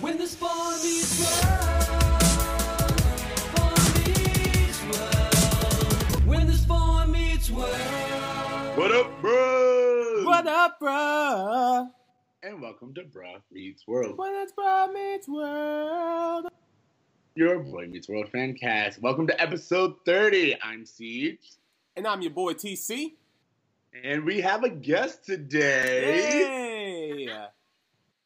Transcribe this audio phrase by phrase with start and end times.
[0.00, 1.32] When the spawn meets world,
[3.38, 6.26] spawn meets world.
[6.26, 7.70] When the spawn meets world.
[8.76, 10.24] What up, bro?
[10.24, 11.90] What up, bruh?
[12.42, 16.46] And welcome to Bruh Meets World, What is bruh meets world?
[17.34, 19.00] your Boy Meets World fan cast.
[19.02, 20.56] Welcome to episode 30.
[20.62, 21.38] I'm Ceej,
[21.96, 23.14] And I'm your boy TC.
[24.04, 27.26] and we have a guest today.
[27.26, 27.28] Hey!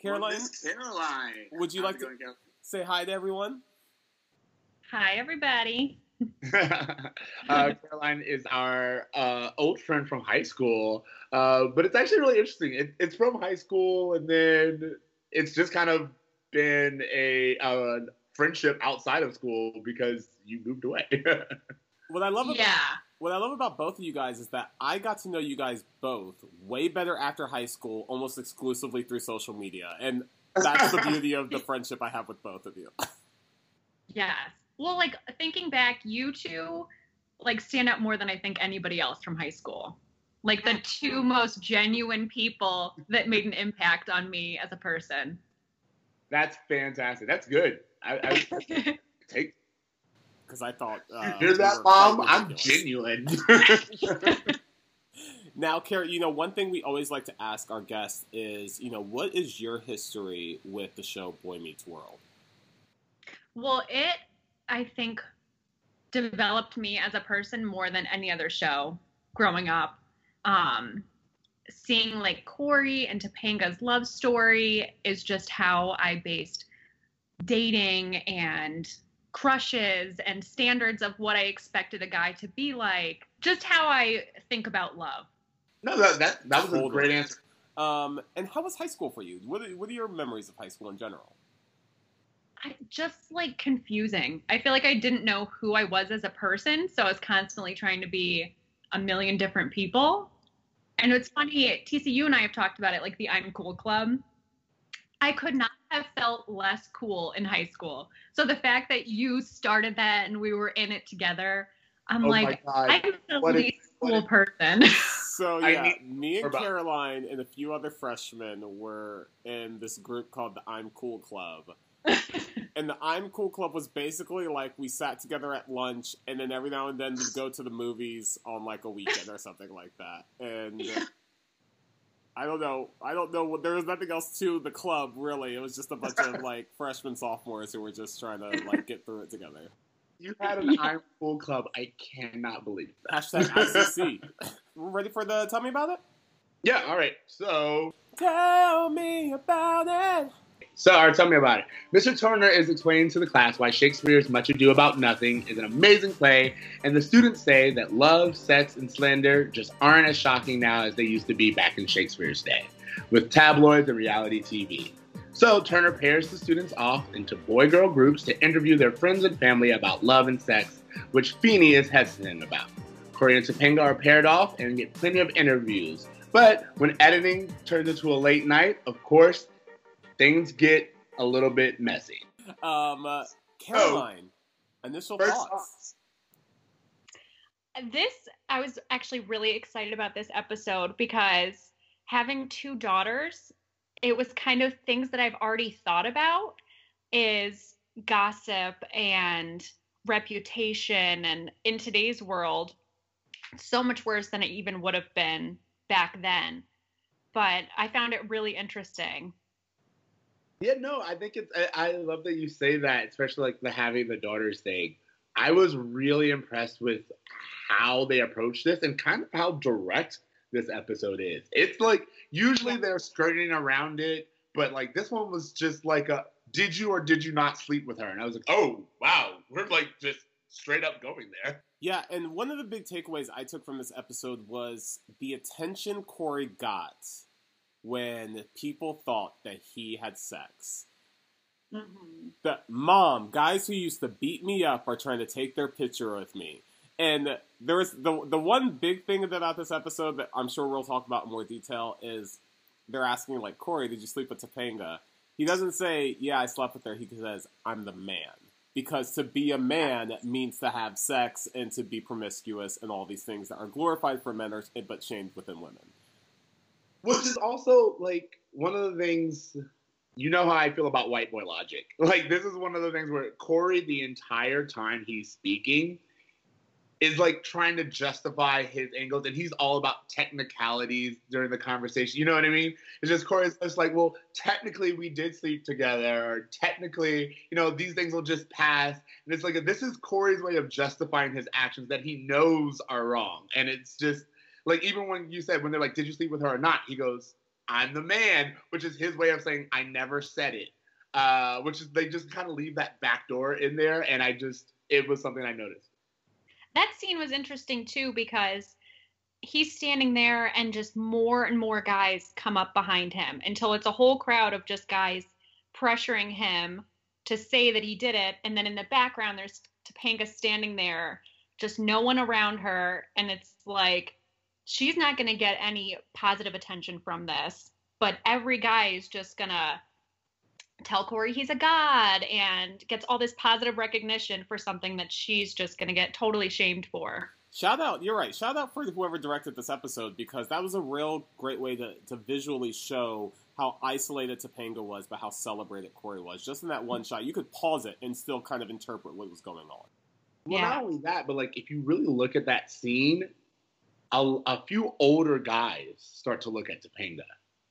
[0.03, 1.32] Caroline, Miss Caroline.
[1.53, 3.61] Would you How's like to- going, Cal- say hi to everyone.
[4.90, 5.99] Hi, everybody.
[6.53, 12.39] uh, Caroline is our uh, old friend from high school, uh, but it's actually really
[12.39, 12.75] interesting.
[12.75, 14.96] It, it's from high school, and then
[15.31, 16.11] it's just kind of
[16.53, 17.57] been a
[18.34, 21.07] friendship outside of school because you moved away.
[22.11, 22.75] What I love about Yeah.
[23.22, 25.57] What I love about both of you guys is that I got to know you
[25.57, 30.25] guys both way better after high school, almost exclusively through social media, and
[30.57, 32.89] that's the beauty of the friendship I have with both of you.
[34.08, 34.34] Yes.
[34.77, 36.89] Well, like thinking back, you two
[37.39, 39.97] like stand out more than I think anybody else from high school.
[40.43, 45.39] Like the two most genuine people that made an impact on me as a person.
[46.28, 47.28] That's fantastic.
[47.28, 47.81] That's good.
[48.03, 49.55] I, I take
[50.53, 52.20] Because I thought, uh, hear that, were mom.
[52.28, 53.27] I'm genuine.
[55.55, 58.91] Now, Kara, you know, one thing we always like to ask our guests is, you
[58.91, 62.19] know, what is your history with the show Boy Meets World?
[63.55, 64.17] well, it
[64.69, 65.22] I think
[66.11, 68.98] developed me as a person more than any other show
[69.34, 69.98] growing up.
[70.44, 71.05] Um
[71.70, 76.64] seeing like Cory and Topanga's love story is just how I based
[77.44, 78.89] dating and
[79.33, 83.27] crushes and standards of what I expected a guy to be like.
[83.41, 85.27] Just how I think about love.
[85.83, 87.36] no, that that, that was a great answer.
[87.77, 89.41] Um, and how was high school for you?
[89.47, 91.34] What are, what are your memories of high school in general?
[92.64, 94.42] I, just like confusing.
[94.48, 97.19] I feel like I didn't know who I was as a person, so I was
[97.19, 98.55] constantly trying to be
[98.92, 100.31] a million different people.
[100.98, 104.19] And it's funny, TCU and I have talked about it, like the I'm Cool Club.
[105.21, 108.10] I could not have felt less cool in high school.
[108.32, 111.69] So the fact that you started that and we were in it together,
[112.08, 112.62] I'm Oh like.
[112.66, 114.82] I'm the What is- least what cool is- person.
[115.32, 120.30] So yeah, need me and Caroline and a few other freshmen were in this group
[120.30, 121.70] called the I'm Cool Club.
[122.76, 126.53] and the I'm Cool Club was basically like we sat together at lunch, and then
[126.53, 129.72] every now and then we'd go to the movies on like a weekend or something
[129.72, 130.26] like that.
[130.38, 130.82] And
[132.37, 133.59] I don't know, I don't know.
[133.59, 135.54] There was nothing else to the club really.
[135.54, 138.87] It was just a bunch of like freshmen, sophomores who were just trying to like
[138.87, 139.69] get through it together.
[140.19, 141.65] You had an I'm Cool Club.
[141.76, 143.25] I cannot believe that.
[143.25, 144.21] Hashtag ICC.
[144.76, 145.98] Ready for the tell me about it?
[146.62, 147.15] Yeah, all right.
[147.26, 150.32] So, Tell me about it.
[150.82, 151.66] So right, tell me about it.
[151.94, 152.19] Mr.
[152.19, 156.12] Turner is explaining to the class why Shakespeare's Much Ado About Nothing is an amazing
[156.12, 160.82] play, and the students say that love, sex, and slander just aren't as shocking now
[160.82, 162.66] as they used to be back in Shakespeare's day,
[163.12, 164.91] with tabloids and reality TV.
[165.32, 169.71] So Turner pairs the students off into boy-girl groups to interview their friends and family
[169.71, 170.82] about love and sex,
[171.12, 172.66] which Feeney is hesitant about.
[173.12, 176.09] Cory and Topanga are paired off and get plenty of interviews.
[176.32, 179.47] But when editing turns into a late night, of course,
[180.22, 182.22] things get a little bit messy.
[182.62, 183.25] Um, uh,
[183.59, 184.28] Caroline,
[184.84, 185.94] initial First thoughts.
[187.93, 188.12] this
[188.49, 191.72] I was actually really excited about this episode because
[192.05, 193.50] having two daughters,
[194.00, 196.54] it was kind of things that I've already thought about
[197.12, 197.75] is
[198.06, 199.66] gossip and
[200.06, 202.75] reputation and in today's world
[203.56, 205.59] so much worse than it even would have been
[205.89, 206.62] back then.
[207.34, 209.33] But I found it really interesting.
[210.62, 211.53] Yeah, no, I think it's.
[211.55, 214.97] I, I love that you say that, especially like the having the daughters thing.
[215.34, 217.03] I was really impressed with
[217.69, 220.19] how they approached this and kind of how direct
[220.53, 221.49] this episode is.
[221.53, 226.27] It's like usually they're skirting around it, but like this one was just like a
[226.53, 228.09] did you or did you not sleep with her?
[228.09, 230.21] And I was like, oh wow, we're like just
[230.51, 231.63] straight up going there.
[231.81, 236.03] Yeah, and one of the big takeaways I took from this episode was the attention
[236.03, 236.95] Cory got
[237.83, 240.87] when people thought that he had sex.
[241.75, 242.29] Mm-hmm.
[242.43, 246.17] The mom, guys who used to beat me up are trying to take their picture
[246.17, 246.63] with me.
[246.99, 250.84] And there was the the one big thing about this episode that I'm sure we'll
[250.84, 252.39] talk about in more detail is
[252.89, 254.99] they're asking like Cory, did you sleep with Topanga?
[255.39, 256.94] He doesn't say, Yeah, I slept with her.
[256.94, 258.37] He says, I'm the man.
[258.75, 263.05] Because to be a man means to have sex and to be promiscuous and all
[263.05, 265.90] these things that are glorified for men are, but shamed within women.
[267.02, 269.56] Which is also like one of the things
[270.14, 271.87] you know how I feel about white boy logic.
[271.99, 275.99] Like this is one of the things where Cory, the entire time he's speaking,
[277.00, 282.19] is like trying to justify his angles, and he's all about technicalities during the conversation.
[282.19, 282.75] You know what I mean?
[283.00, 287.70] It's just Cory's just like, well, technically we did sleep together, or technically, you know,
[287.70, 289.00] these things will just pass.
[289.25, 293.06] And it's like this is Cory's way of justifying his actions that he knows are
[293.06, 294.26] wrong, and it's just
[294.64, 296.80] like even when you said when they're like, did you sleep with her or not?
[296.86, 297.34] He goes,
[297.68, 300.68] I'm the man, which is his way of saying I never said it.
[301.14, 304.32] Uh, which is they just kind of leave that back door in there, and I
[304.32, 305.90] just it was something I noticed.
[306.74, 308.76] that scene was interesting too because
[309.42, 313.86] he's standing there and just more and more guys come up behind him until it's
[313.86, 315.24] a whole crowd of just guys
[315.74, 316.84] pressuring him
[317.24, 321.20] to say that he did it and then in the background there's Topanga standing there
[321.58, 324.14] just no one around her and it's like
[324.64, 327.70] she's not going to get any positive attention from this
[328.00, 329.80] but every guy is just going to
[330.84, 335.54] tell Cory he's a god and gets all this positive recognition for something that she's
[335.54, 337.30] just going to get totally shamed for.
[337.54, 338.34] Shout out, you're right.
[338.34, 341.92] Shout out for whoever directed this episode because that was a real great way to,
[342.06, 346.42] to visually show how isolated Topanga was, but how celebrated Cory was.
[346.42, 349.30] Just in that one shot, you could pause it and still kind of interpret what
[349.30, 349.86] was going on.
[350.46, 350.68] Well, Yeah.
[350.70, 353.28] not only that, but like if you really look at that scene,
[354.12, 357.24] a, a few older guys start to look at Topanga.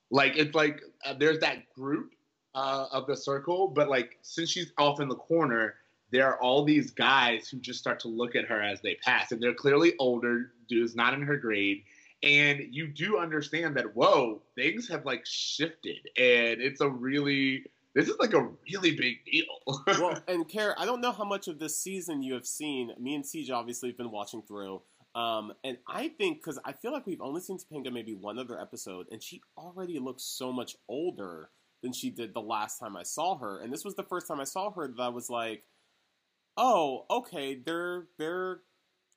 [0.09, 2.13] Like it's like uh, there's that group
[2.55, 5.75] uh, of the circle, but like since she's off in the corner,
[6.11, 9.31] there are all these guys who just start to look at her as they pass,
[9.31, 11.83] and they're clearly older dudes, not in her grade.
[12.23, 18.07] And you do understand that whoa, things have like shifted, and it's a really this
[18.07, 19.45] is like a really big deal.
[19.87, 22.91] well, and Kara, I don't know how much of this season you have seen.
[22.99, 24.81] Me and Ceej obviously have been watching through.
[25.13, 28.59] Um, and I think because I feel like we've only seen Topanga maybe one other
[28.59, 31.49] episode, and she already looks so much older
[31.83, 33.59] than she did the last time I saw her.
[33.61, 35.65] And this was the first time I saw her that I was like,
[36.55, 38.61] "Oh, okay, they're they're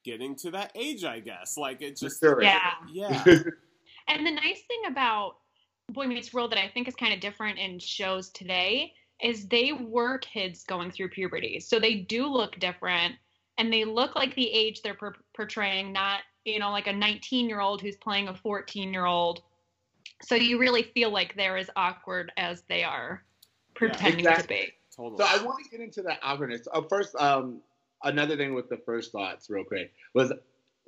[0.05, 2.43] getting to that age, I guess." Like it just, Sure.
[2.43, 2.73] Yeah.
[2.93, 3.23] yeah,
[4.08, 5.37] And the nice thing about
[5.91, 8.93] Boy Meets World that I think is kind of different in shows today
[9.23, 11.61] is they were kids going through puberty.
[11.61, 13.14] So they do look different
[13.58, 17.48] and they look like the age they're per- portraying, not, you know, like a 19
[17.48, 19.42] year old who's playing a 14 year old.
[20.22, 23.22] So you really feel like they're as awkward as they are
[23.75, 24.56] pretending exactly.
[24.56, 24.72] to be.
[24.96, 25.19] totally.
[25.19, 26.66] So I want to get into that awkwardness.
[26.72, 27.60] Uh, first, um,
[28.02, 30.32] another thing with the first thoughts, real quick, was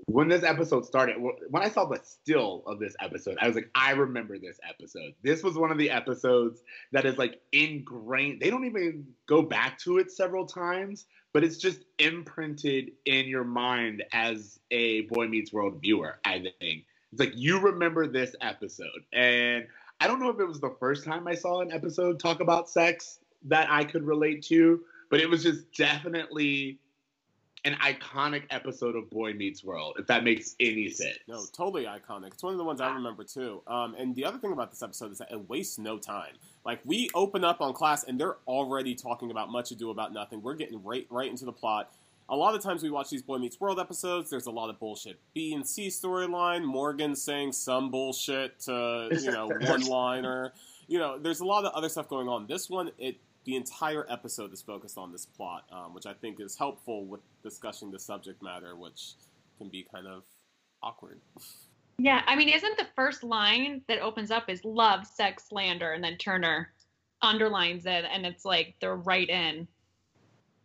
[0.04, 1.16] when this episode started.
[1.18, 5.14] When I saw the still of this episode, I was like, I remember this episode.
[5.22, 6.62] This was one of the episodes
[6.92, 8.40] that is like ingrained.
[8.40, 13.44] They don't even go back to it several times, but it's just imprinted in your
[13.44, 16.18] mind as a Boy Meets World viewer.
[16.24, 19.66] I think it's like you remember this episode, and
[20.00, 22.70] I don't know if it was the first time I saw an episode talk about
[22.70, 23.18] sex
[23.48, 24.80] that I could relate to,
[25.10, 26.78] but it was just definitely
[27.66, 31.18] an iconic episode of Boy Meets World, if that makes any sense.
[31.26, 32.28] No, totally iconic.
[32.28, 33.60] It's one of the ones I remember too.
[33.66, 36.34] Um, and the other thing about this episode is that it wastes no time.
[36.64, 40.42] Like we open up on class and they're already talking about much ado about nothing.
[40.42, 41.92] We're getting right right into the plot.
[42.28, 44.30] A lot of times we watch these Boy Meets World episodes.
[44.30, 45.18] There's a lot of bullshit.
[45.34, 46.64] B and C storyline.
[46.64, 50.52] Morgan saying some bullshit to you know one liner.
[50.86, 52.46] You know, there's a lot of other stuff going on.
[52.46, 53.16] This one, it
[53.46, 57.20] the entire episode is focused on this plot, um, which I think is helpful with
[57.42, 59.14] discussing the subject matter, which
[59.56, 60.24] can be kind of
[60.82, 61.20] awkward.
[61.98, 66.02] Yeah, I mean, isn't the first line that opens up is love, sex, slander, and
[66.02, 66.72] then Turner
[67.22, 69.66] underlines it, and it's like they're right in.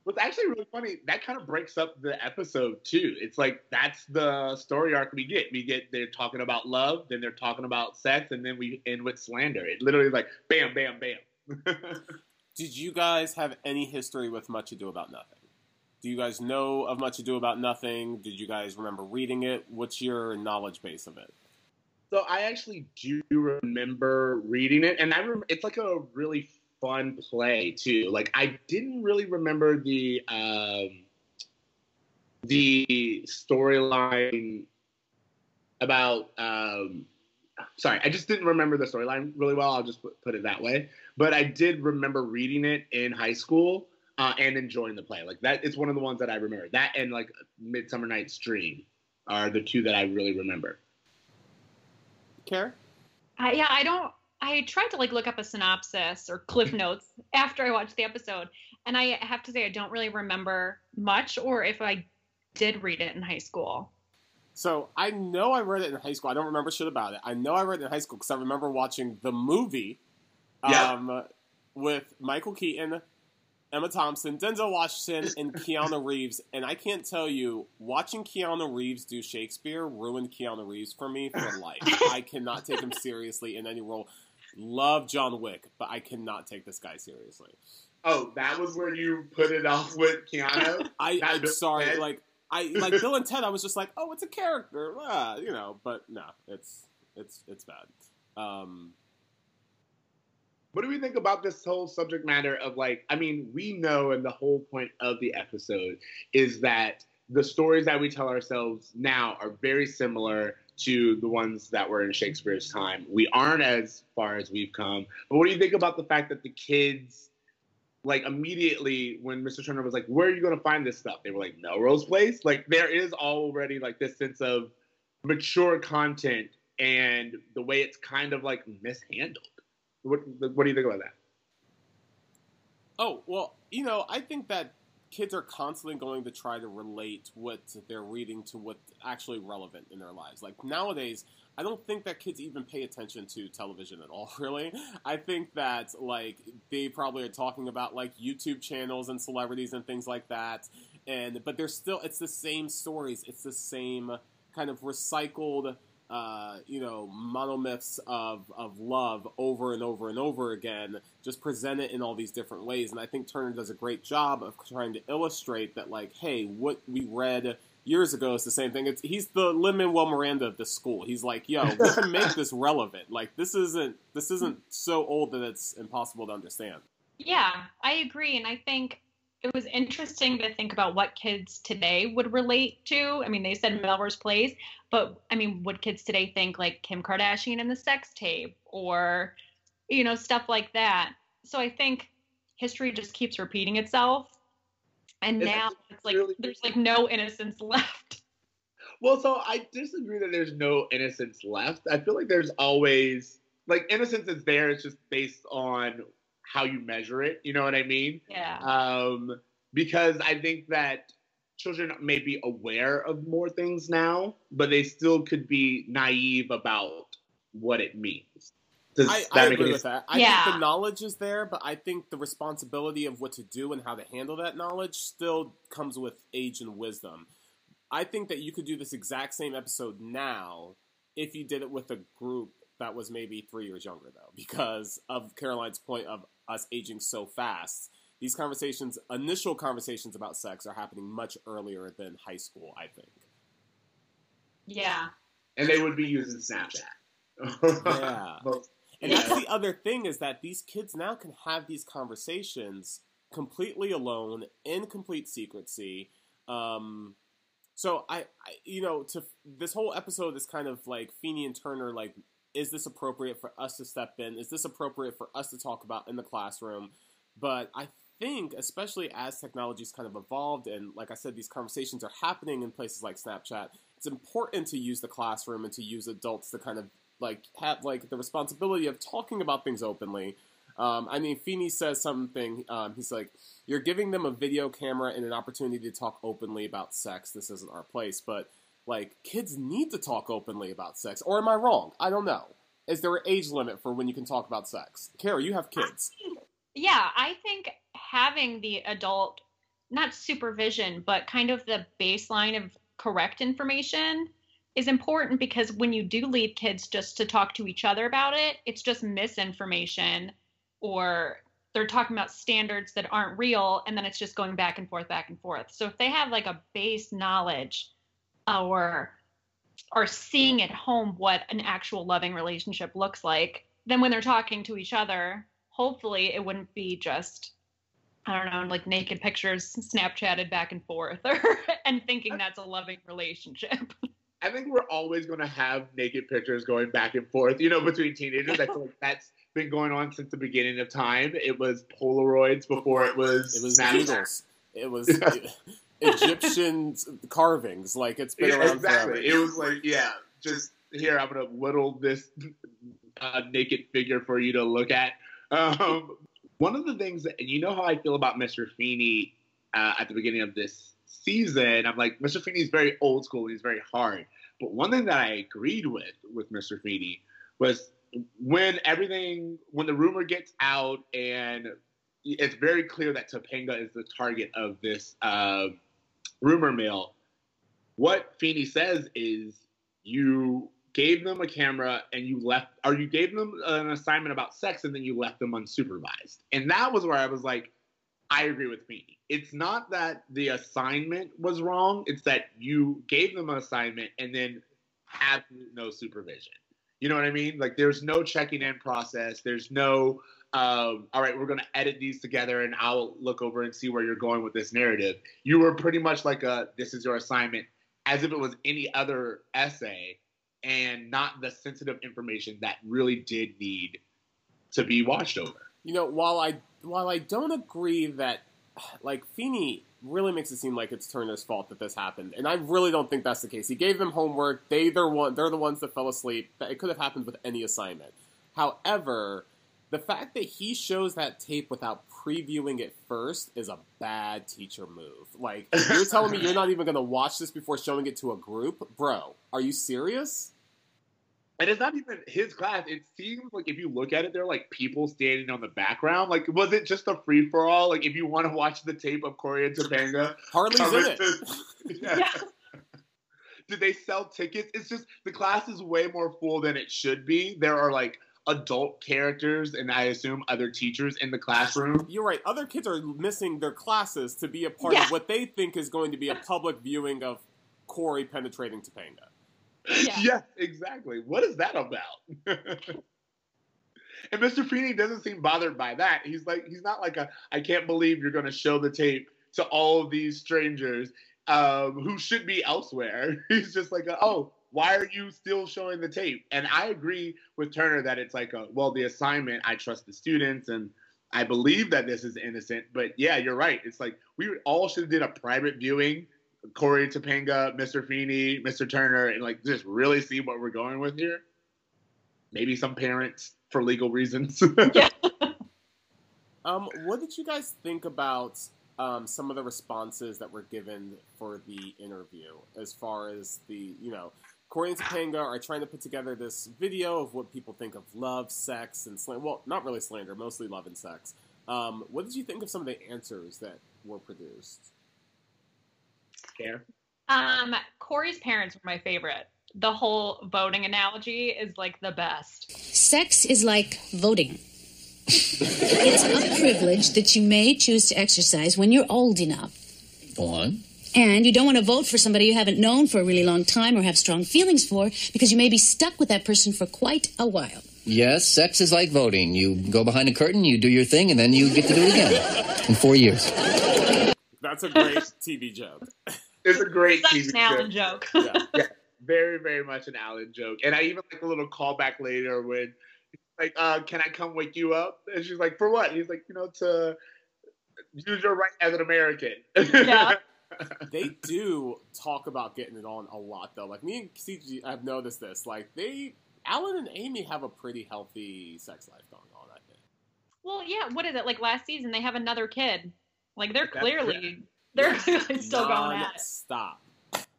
[0.04, 3.16] What's actually really funny, that kind of breaks up the episode too.
[3.22, 5.46] It's like that's the story arc we get.
[5.54, 9.04] We get they're talking about love, then they're talking about sex, and then we end
[9.04, 9.64] with slander.
[9.64, 11.78] It literally is like bam, bam, bam.
[12.56, 15.40] Did you guys have any history with Much Ado About Nothing?
[16.02, 18.18] Do you guys know of Much Ado About Nothing?
[18.18, 19.66] Did you guys remember reading it?
[19.70, 21.34] What's your knowledge base of it?
[22.10, 26.50] So I actually do remember reading it, and I rem- it's like a really
[26.82, 28.10] fun play too.
[28.12, 31.06] Like I didn't really remember the um,
[32.44, 34.64] the storyline
[35.80, 36.32] about.
[36.38, 37.06] Um,
[37.78, 39.72] sorry, I just didn't remember the storyline really well.
[39.72, 40.90] I'll just put, put it that way.
[41.22, 45.22] But I did remember reading it in high school uh, and enjoying the play.
[45.22, 46.68] Like that, it's one of the ones that I remember.
[46.72, 48.82] That and like Midsummer Night's Dream
[49.28, 50.80] are the two that I really remember.
[52.48, 52.74] Care?
[53.38, 54.12] I, yeah, I don't.
[54.42, 58.04] I tried to like look up a synopsis or cliff notes after I watched the
[58.04, 58.50] episode,
[58.88, 62.04] and I have to say I don't really remember much, or if I
[62.56, 63.92] did read it in high school.
[64.56, 66.32] So I know I read it in high school.
[66.32, 67.20] I don't remember shit about it.
[67.24, 70.00] I know I read it in high school because I remember watching the movie.
[70.68, 70.94] Yeah.
[70.94, 71.24] Um,
[71.74, 73.02] with Michael Keaton,
[73.74, 76.42] Emma Thompson, Denzel Washington, and Keanu Reeves.
[76.54, 81.30] And I can't tell you, watching Keanu Reeves do Shakespeare ruined Keanu Reeves for me
[81.30, 81.80] for life.
[82.12, 84.08] I cannot take him seriously in any role.
[84.58, 87.52] Love John Wick, but I cannot take this guy seriously.
[88.04, 90.90] Oh, that was where you put it off with Keanu.
[91.00, 92.00] I, I'm sorry, Ted?
[92.00, 93.44] like I like Bill and Ted.
[93.44, 95.80] I was just like, oh, it's a character, ah, you know.
[95.84, 97.86] But no, it's it's it's bad.
[98.36, 98.92] Um,
[100.74, 104.12] What do we think about this whole subject matter of like, I mean, we know,
[104.12, 105.98] and the whole point of the episode
[106.34, 111.70] is that the stories that we tell ourselves now are very similar to the ones
[111.70, 113.06] that were in Shakespeare's time.
[113.10, 115.06] We aren't as far as we've come.
[115.30, 117.30] But what do you think about the fact that the kids,
[118.04, 119.66] like immediately when Mr.
[119.66, 121.18] Turner was like, Where are you going to find this stuff?
[121.24, 122.44] They were like, Melrose Place?
[122.44, 124.72] Like, there is already like this sense of
[125.24, 126.50] mature content
[126.80, 129.46] and the way it's kind of like mishandled.
[130.04, 130.20] What,
[130.56, 131.14] what do you think about that?
[133.02, 134.74] oh well, you know, I think that
[135.10, 139.88] kids are constantly going to try to relate what they're reading to what's actually relevant
[139.92, 140.42] in their lives.
[140.42, 141.26] Like nowadays,
[141.58, 144.72] I don't think that kids even pay attention to television at all, really.
[145.04, 146.38] I think that like
[146.70, 150.70] they probably are talking about like YouTube channels and celebrities and things like that.
[151.08, 153.24] And but they're still it's the same stories.
[153.28, 154.12] It's the same
[154.56, 155.76] kind of recycled
[156.12, 161.80] uh, you know, monomyths of, of love over and over and over again, just present
[161.80, 162.92] it in all these different ways.
[162.92, 166.46] And I think Turner does a great job of trying to illustrate that, like, hey,
[166.46, 168.88] what we read years ago is the same thing.
[168.88, 171.06] It's, he's the Lin-Manuel Miranda of the school.
[171.06, 173.10] He's like, yo, we can make this relevant.
[173.10, 176.82] Like, this isn't this isn't so old that it's impossible to understand.
[177.18, 177.52] Yeah,
[177.82, 178.36] I agree.
[178.36, 179.00] And I think
[179.44, 183.24] it was interesting to think about what kids today would relate to.
[183.26, 184.54] I mean, they said Melrose Place,
[184.92, 189.36] but I mean, would kids today think like Kim Kardashian and the sex tape or,
[189.90, 191.14] you know, stuff like that?
[191.44, 192.10] So I think
[192.56, 194.28] history just keeps repeating itself.
[195.24, 198.22] And It's now it's like really- there's like no innocence left.
[199.02, 201.82] Well, so I disagree that there's no innocence left.
[201.92, 204.70] I feel like there's always like innocence is there.
[204.70, 206.04] It's just based on
[206.52, 207.40] how you measure it.
[207.44, 208.22] You know what I mean?
[208.30, 208.58] Yeah.
[208.60, 209.40] Um,
[209.74, 211.12] because I think that
[211.58, 217.06] children may be aware of more things now, but they still could be naive about
[217.54, 218.54] what it means.
[218.96, 220.04] Does I, that I make agree any with that.
[220.10, 220.44] I Yeah.
[220.44, 223.82] think the knowledge is there, but I think the responsibility of what to do and
[223.82, 227.28] how to handle that knowledge still comes with age and wisdom.
[227.90, 230.76] I think that you could do this exact same episode now
[231.16, 235.00] if you did it with a group that was maybe three years younger, though, because
[235.08, 237.90] of Caroline's point of us aging so fast.
[238.20, 243.10] These conversations, initial conversations about sex, are happening much earlier than high school, I think.
[244.68, 245.08] Yeah.
[245.58, 246.82] And they would be using Snapchat.
[247.86, 248.38] Yeah.
[248.44, 248.68] But-
[249.02, 249.18] And Yeah.
[249.24, 253.02] that's the other thing is that these kids now can have these conversations
[253.34, 256.12] completely alone in complete secrecy.
[256.48, 257.16] Um,
[257.74, 261.60] so I, I, you know, to this whole episode is kind of like Feeney and
[261.60, 261.92] Turner.
[261.94, 262.14] Like,
[262.54, 264.38] is this appropriate for us to step in?
[264.38, 266.92] Is this appropriate for us to talk about in the classroom?
[267.40, 267.88] But I
[268.20, 272.62] think, especially as technology's kind of evolved, and like I said, these conversations are happening
[272.62, 273.70] in places like Snapchat.
[273.98, 276.86] It's important to use the classroom and to use adults to kind of
[277.20, 280.36] like have like the responsibility of talking about things openly.
[280.78, 282.64] Um, I mean, Feeney says something.
[282.70, 283.32] Um, he's like,
[283.68, 287.32] "You're giving them a video camera and an opportunity to talk openly about sex.
[287.32, 288.50] This isn't our place." But
[288.86, 291.22] like, kids need to talk openly about sex.
[291.22, 291.92] Or am I wrong?
[292.00, 292.56] I don't know.
[292.88, 295.12] Is there an age limit for when you can talk about sex?
[295.18, 296.12] Kara, you have kids.
[296.74, 299.42] Yeah, I think having the adult,
[299.90, 304.30] not supervision, but kind of the baseline of correct information
[304.76, 308.36] is important because when you do leave kids just to talk to each other about
[308.36, 310.32] it, it's just misinformation
[310.80, 311.38] or
[311.74, 315.08] they're talking about standards that aren't real and then it's just going back and forth
[315.08, 315.68] back and forth.
[315.72, 317.92] So if they have like a base knowledge
[318.48, 319.12] or
[319.92, 324.64] are seeing at home what an actual loving relationship looks like, then when they're talking
[324.64, 327.52] to each other, hopefully it wouldn't be just
[328.28, 331.40] I don't know, like naked pictures Snapchatted back and forth or
[331.86, 333.94] and thinking that's a loving relationship.
[334.44, 337.80] I think we're always going to have naked pictures going back and forth, you know,
[337.80, 338.60] between teenagers.
[338.60, 341.34] I feel like that's been going on since the beginning of time.
[341.36, 343.94] It was Polaroids before it was It was Snapchat.
[343.94, 344.44] needles.
[344.74, 345.08] It was
[346.02, 346.96] Egyptian
[347.30, 347.96] carvings.
[347.96, 349.14] Like it's been Yeah, around exactly.
[349.14, 349.38] forever.
[349.38, 352.30] It was like, yeah, just here, I'm to whittle this
[353.22, 355.14] uh, naked figure for you to look at.
[355.52, 356.18] Um,
[356.58, 358.68] one of the things, that, and you know how I feel about Mr.
[358.78, 359.34] Feeney
[359.74, 362.42] uh, at the beginning of this season, I'm like, Mr.
[362.42, 364.26] Feeney's very old school, he's very hard.
[364.60, 366.80] But one thing that I agreed with with Mr.
[366.82, 367.22] Feeney
[367.60, 367.90] was
[368.40, 371.68] when everything when the rumor gets out and
[372.24, 375.68] it's very clear that Topanga is the target of this uh,
[376.42, 377.16] rumor mill.
[377.96, 379.68] What Feeney says is
[380.04, 384.54] you gave them a camera and you left, or you gave them an assignment about
[384.54, 386.40] sex and then you left them unsupervised.
[386.52, 387.72] And that was where I was like,
[388.30, 389.20] I agree with Feeney.
[389.30, 394.34] It's not that the assignment was wrong, it's that you gave them an assignment and
[394.34, 394.62] then
[395.14, 396.54] absolute no supervision.
[397.00, 397.58] You know what I mean?
[397.58, 399.42] Like there's no checking in process.
[399.42, 400.22] There's no,
[400.54, 403.90] um, all right, we're going to edit these together and I'll look over and see
[403.90, 405.16] where you're going with this narrative.
[405.44, 407.66] You were pretty much like a, this is your assignment,
[408.06, 410.18] as if it was any other essay
[410.64, 414.00] and not the sensitive information that really did need
[414.74, 415.72] to be watched over.
[415.84, 418.42] You know, while I while I don't agree that
[419.02, 422.54] like Feeney really makes it seem like it's Turner's fault that this happened, and I
[422.54, 423.68] really don't think that's the case.
[423.68, 424.70] He gave them homework.
[424.70, 426.52] They they're one they're the ones that fell asleep.
[426.62, 428.14] It could have happened with any assignment.
[428.56, 429.46] However,
[429.92, 434.88] the fact that he shows that tape without previewing it first is a bad teacher
[434.88, 435.28] move.
[435.38, 438.32] Like you're telling me you're not even going to watch this before showing it to
[438.32, 439.36] a group, bro?
[439.52, 440.52] Are you serious?
[441.60, 442.86] And it's not even his class.
[442.88, 445.68] It seems like if you look at it, there are like people standing on the
[445.68, 446.32] background.
[446.32, 447.90] Like, was it just a free for all?
[447.90, 451.18] Like, if you want to watch the tape of Cory and Topanga, Harley's in it.
[451.18, 451.46] to-
[452.02, 452.18] yeah.
[452.18, 452.32] Yeah.
[453.68, 454.72] Did they sell tickets?
[454.74, 457.58] It's just the class is way more full than it should be.
[457.60, 458.18] There are like
[458.48, 462.06] adult characters and I assume other teachers in the classroom.
[462.10, 462.42] You're right.
[462.46, 465.06] Other kids are missing their classes to be a part Yeah.
[465.06, 467.40] of what they think is going to be a public viewing of
[467.88, 469.28] Cory penetrating Topanga.
[469.90, 470.20] Yeah.
[470.22, 471.22] yes, exactly.
[471.26, 472.22] What is that about?
[474.32, 474.68] and Mr.
[474.68, 476.22] Feeney doesn't seem bothered by that.
[476.26, 479.30] He's like, he's not like a, I can't believe you're going to show the tape
[479.54, 481.12] to all of these strangers
[481.48, 483.46] um, who should be elsewhere.
[483.50, 486.46] He's just like, a, oh, why are you still showing the tape?
[486.52, 490.14] And I agree with Turner that it's like, a, well, the assignment, I trust the
[490.14, 490.90] students and
[491.34, 492.86] I believe that this is innocent.
[492.94, 493.82] But yeah, you're right.
[493.84, 496.28] It's like we all should have did a private viewing
[496.76, 498.06] Cory Topanga, Mr.
[498.06, 498.90] Feeney, Mr.
[498.90, 501.40] Turner, and like just really see what we're going with here.
[502.52, 504.62] Maybe some parents for legal reasons.
[506.64, 508.60] Um, what did you guys think about
[509.00, 513.96] um, some of the responses that were given for the interview, as far as the
[514.00, 514.32] you know,
[514.72, 518.04] Cory and Topanga are trying to put together this video of what people think of
[518.16, 519.44] love, sex, and slander.
[519.44, 521.34] Well, not really slander, mostly love and sex.
[521.68, 524.94] Um, what did you think of some of the answers that were produced?
[526.58, 526.86] Care?
[527.28, 529.50] Um, Cory's parents were my favorite.
[529.76, 532.72] The whole voting analogy is like the best.
[532.72, 534.58] Sex is like voting.
[535.28, 539.78] it's a privilege that you may choose to exercise when you're old enough.
[540.38, 540.84] Go on.
[541.16, 543.66] And you don't want to vote for somebody you haven't known for a really long
[543.66, 546.86] time or have strong feelings for because you may be stuck with that person for
[546.86, 547.82] quite a while.
[548.04, 549.54] Yes, sex is like voting.
[549.54, 552.02] You go behind a curtain, you do your thing, and then you get to do
[552.02, 553.52] it again in four years.
[554.62, 556.08] That's a great TV joke.
[556.64, 558.20] It's a great Such TV an Alan show.
[558.22, 558.28] joke.
[558.76, 558.84] Yeah.
[559.26, 560.78] Very, very much an Alan joke.
[560.84, 562.94] And I even like a little callback later when
[563.60, 565.22] like, uh, can I come wake you up?
[565.34, 566.12] And she's like, for what?
[566.12, 567.18] He's like, you know, to
[568.14, 569.54] use your right as an American.
[569.76, 570.34] Yeah.
[571.12, 573.88] They do talk about getting it on a lot though.
[573.88, 575.66] Like me and CG, I've noticed this.
[575.66, 579.68] Like they, Alan and Amy have a pretty healthy sex life going on.
[579.72, 580.00] I think.
[580.64, 581.10] Well, yeah.
[581.14, 581.60] What is it like?
[581.60, 583.12] Last season they have another kid.
[583.56, 586.42] Like they're That's clearly they're clearly still going at it.
[586.42, 587.02] Stop.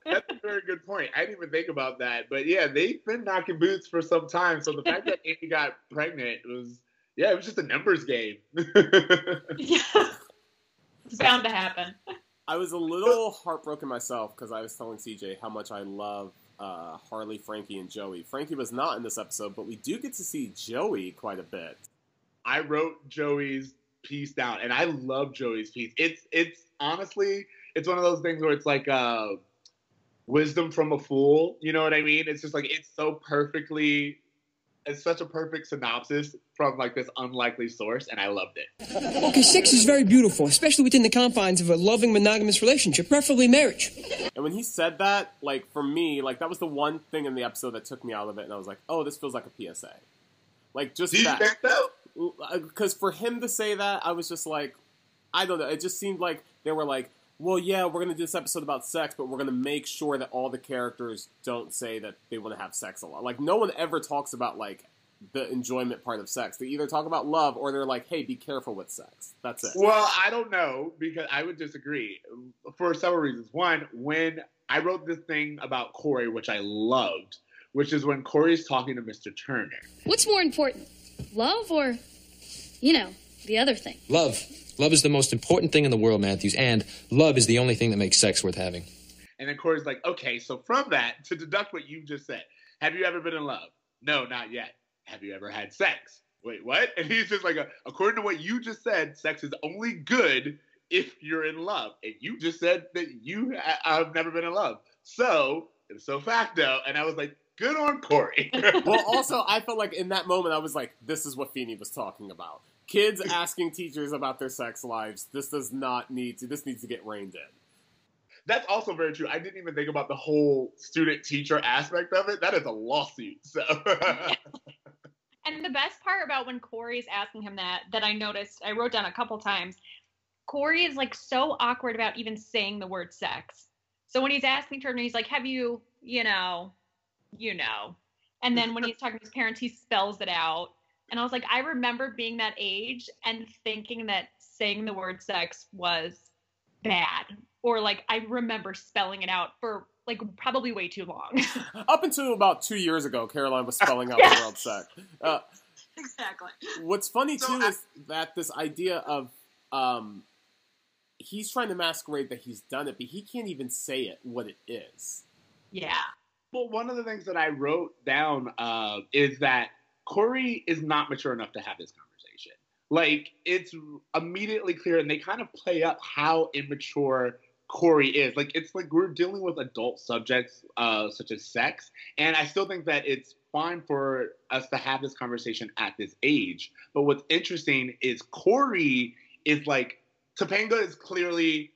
[0.04, 1.10] That's a very good point.
[1.16, 2.28] I didn't even think about that.
[2.28, 4.62] But yeah, they've been knocking boots for some time.
[4.62, 6.80] So the fact that Amy got pregnant was,
[7.16, 8.38] yeah, it was just a numbers game.
[9.58, 9.82] Yeah.
[11.06, 11.94] It's bound to happen.
[12.48, 16.32] I was a little heartbroken myself because I was telling CJ how much I love
[16.58, 18.22] uh, Harley, Frankie, and Joey.
[18.22, 21.44] Frankie was not in this episode, but we do get to see Joey quite a
[21.44, 21.78] bit.
[22.44, 25.92] I wrote Joey's piece down, and I love Joey's piece.
[25.96, 29.28] It's it's honestly, it's one of those things where it's like uh,
[30.26, 31.56] wisdom from a fool.
[31.60, 32.24] You know what I mean?
[32.26, 34.18] It's just like it's so perfectly,
[34.86, 38.66] it's such a perfect synopsis from like this unlikely source, and I loved it.
[39.24, 43.48] Okay, sex is very beautiful, especially within the confines of a loving monogamous relationship, preferably
[43.48, 43.92] marriage.
[44.34, 47.34] And when he said that, like for me, like that was the one thing in
[47.34, 49.34] the episode that took me out of it, and I was like, oh, this feels
[49.34, 49.94] like a PSA.
[50.74, 51.38] Like just Do you that.
[51.38, 51.90] think so?
[52.62, 54.74] because for him to say that, I was just like,
[55.32, 55.68] I don't know.
[55.68, 57.10] It just seemed like they were like,
[57.42, 60.28] well, yeah, we're gonna do this episode about sex, but we're gonna make sure that
[60.30, 63.24] all the characters don't say that they want to have sex a lot.
[63.24, 64.84] Like no one ever talks about like
[65.32, 66.56] the enjoyment part of sex.
[66.56, 69.34] They either talk about love or they're like, hey, be careful with sex.
[69.42, 69.72] That's it.
[69.74, 72.20] Well, I don't know because I would disagree
[72.76, 73.48] for several reasons.
[73.52, 77.38] One, when I wrote this thing about Cory, which I loved,
[77.72, 79.32] which is when Cory's talking to Mr.
[79.34, 79.70] Turner.
[80.04, 80.88] What's more important,
[81.34, 81.96] love or,
[82.80, 83.10] you know,
[83.46, 83.98] the other thing?
[84.08, 84.40] Love.
[84.82, 87.76] Love is the most important thing in the world, Matthews, and love is the only
[87.76, 88.82] thing that makes sex worth having.
[89.38, 92.42] And then Cory's like, okay, so from that, to deduct what you just said,
[92.80, 93.68] have you ever been in love?
[94.02, 94.74] No, not yet.
[95.04, 96.22] Have you ever had sex?
[96.42, 96.88] Wait, what?
[96.96, 100.58] And he's just like, according to what you just said, sex is only good
[100.90, 101.92] if you're in love.
[102.02, 104.80] And you just said that you I've never been in love.
[105.04, 105.68] So,
[105.98, 106.80] so facto.
[106.88, 108.50] And I was like, good on Cory.
[108.84, 111.76] well, also, I felt like in that moment, I was like, this is what Feeney
[111.76, 112.62] was talking about.
[112.92, 115.28] Kids asking teachers about their sex lives.
[115.32, 117.40] This does not need to, this needs to get reined in.
[118.44, 119.28] That's also very true.
[119.28, 122.40] I didn't even think about the whole student teacher aspect of it.
[122.42, 123.38] That is a lawsuit.
[123.42, 123.62] So
[125.44, 128.92] And the best part about when Cory's asking him that, that I noticed, I wrote
[128.92, 129.76] down a couple times,
[130.46, 133.68] Cory is like so awkward about even saying the word sex.
[134.06, 136.72] So when he's asking Turner, he's like, Have you, you know,
[137.36, 137.96] you know.
[138.42, 140.70] And then when he's talking to his parents, he spells it out.
[141.12, 145.22] And I was like, I remember being that age and thinking that saying the word
[145.22, 146.18] sex was
[146.82, 147.26] bad.
[147.62, 151.44] Or like I remember spelling it out for like probably way too long.
[151.88, 154.38] Up until about two years ago, Caroline was spelling out Yes.
[154.40, 154.86] the word sex.
[155.20, 155.38] Uh,
[155.98, 156.48] exactly.
[156.80, 159.30] What's funny So too I- is that this idea of
[159.70, 160.22] um,
[161.18, 164.46] he's trying to masquerade that he's done it, but he can't even say it what
[164.48, 165.24] it is.
[165.70, 165.92] Yeah.
[166.52, 169.68] Well, one of the things that I wrote down uh, is that
[170.04, 172.52] Cory is not mature enough to have this conversation.
[172.90, 173.74] Like, it's
[174.14, 177.38] immediately clear, and they kind of play up how immature
[177.68, 178.36] Cory is.
[178.36, 182.66] Like, it's like we're dealing with adult subjects uh, such as sex, and I still
[182.66, 186.72] think that it's fine for us to have this conversation at this age.
[186.92, 189.98] But what's interesting is Cory is like,
[190.38, 191.72] Topanga is clearly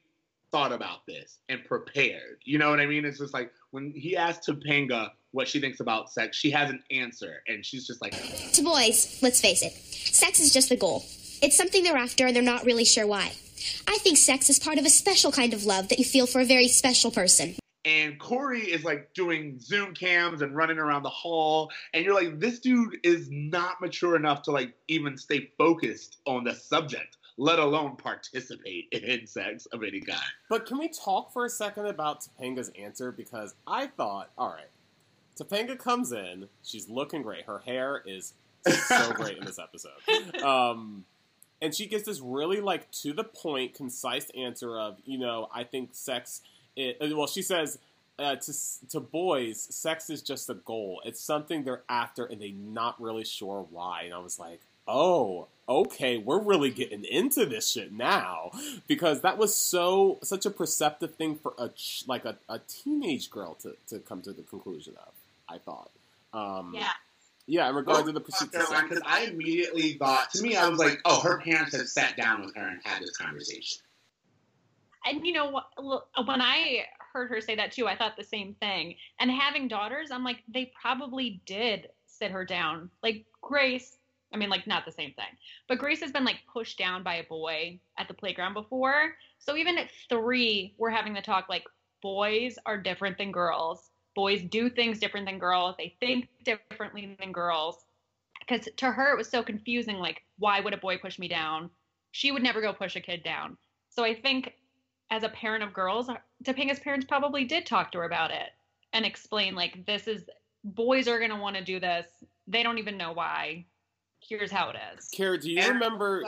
[0.53, 2.39] thought about this and prepared.
[2.45, 3.05] You know what I mean?
[3.05, 6.83] It's just like when he asked Topanga what she thinks about sex, she has an
[6.91, 8.13] answer, and she's just like,
[8.53, 11.05] To boys, let's face it, sex is just the goal.
[11.43, 13.33] It's something they're after and they're not really sure why.
[13.89, 16.41] I think sex is part of a special kind of love that you feel for
[16.41, 17.57] a very special person.
[17.85, 22.41] and Cory is like doing Zoom cams and running around the hall, and you're like,
[22.41, 27.59] this dude is not mature enough to like even stay focused on the subject, let
[27.59, 30.21] alone participate in sex of any kind.
[30.49, 33.13] But can we talk for a second about Topanga's answer?
[33.13, 34.71] Because I thought, all right,
[35.39, 37.45] Topanga comes in, she's looking great.
[37.45, 38.33] Her hair is
[38.67, 40.43] so great in this episode.
[40.43, 41.05] Um,
[41.61, 45.65] and she gives this really like to the point, concise answer of, you know, I
[45.65, 46.43] think sex.
[46.75, 47.79] It, well, she says
[48.19, 48.53] uh, to
[48.91, 51.03] to boys, sex is just a goal.
[51.05, 54.03] It's something they're after, and they're not really sure why.
[54.05, 58.51] And I was like, oh, okay, we're really getting into this shit now
[58.87, 63.31] because that was so such a perceptive thing for a ch- like a, a teenage
[63.31, 65.13] girl to, to come to the conclusion of.
[65.49, 65.91] I thought.
[66.33, 66.91] Um, Yeah.
[67.49, 68.51] Yeah, in regard to the pursuit.
[68.51, 72.45] Because I immediately thought, to me, I was like, oh, her parents have sat down
[72.45, 73.83] with her and had this conversation.
[75.05, 75.67] And you know what?
[75.79, 78.97] look, When I heard her say that too, I thought the same thing.
[79.21, 82.91] And having daughters, I'm like, they probably did sit her down.
[83.03, 83.97] Like Grace,
[84.33, 85.37] I mean, like not the same thing,
[85.69, 89.15] but Grace has been like pushed down by a boy at the playground before.
[89.39, 91.65] So even at three, we're having the talk like
[92.03, 93.91] boys are different than girls.
[94.15, 95.77] Boys do things different than girls.
[95.79, 97.85] They think differently than girls.
[98.41, 99.97] Because to her, it was so confusing.
[99.97, 101.71] Like, why would a boy push me down?
[102.13, 103.57] She would never go push a kid down.
[103.89, 104.55] So I think
[105.11, 108.51] as a parent of girls, uh, Topanga's parents probably did talk to her about it
[108.93, 110.25] and explain like this is
[110.65, 112.07] boys are gonna want to do this.
[112.47, 113.67] They don't even know why.
[114.29, 115.09] Here's how it is.
[115.09, 116.25] Kara, do you And- remember?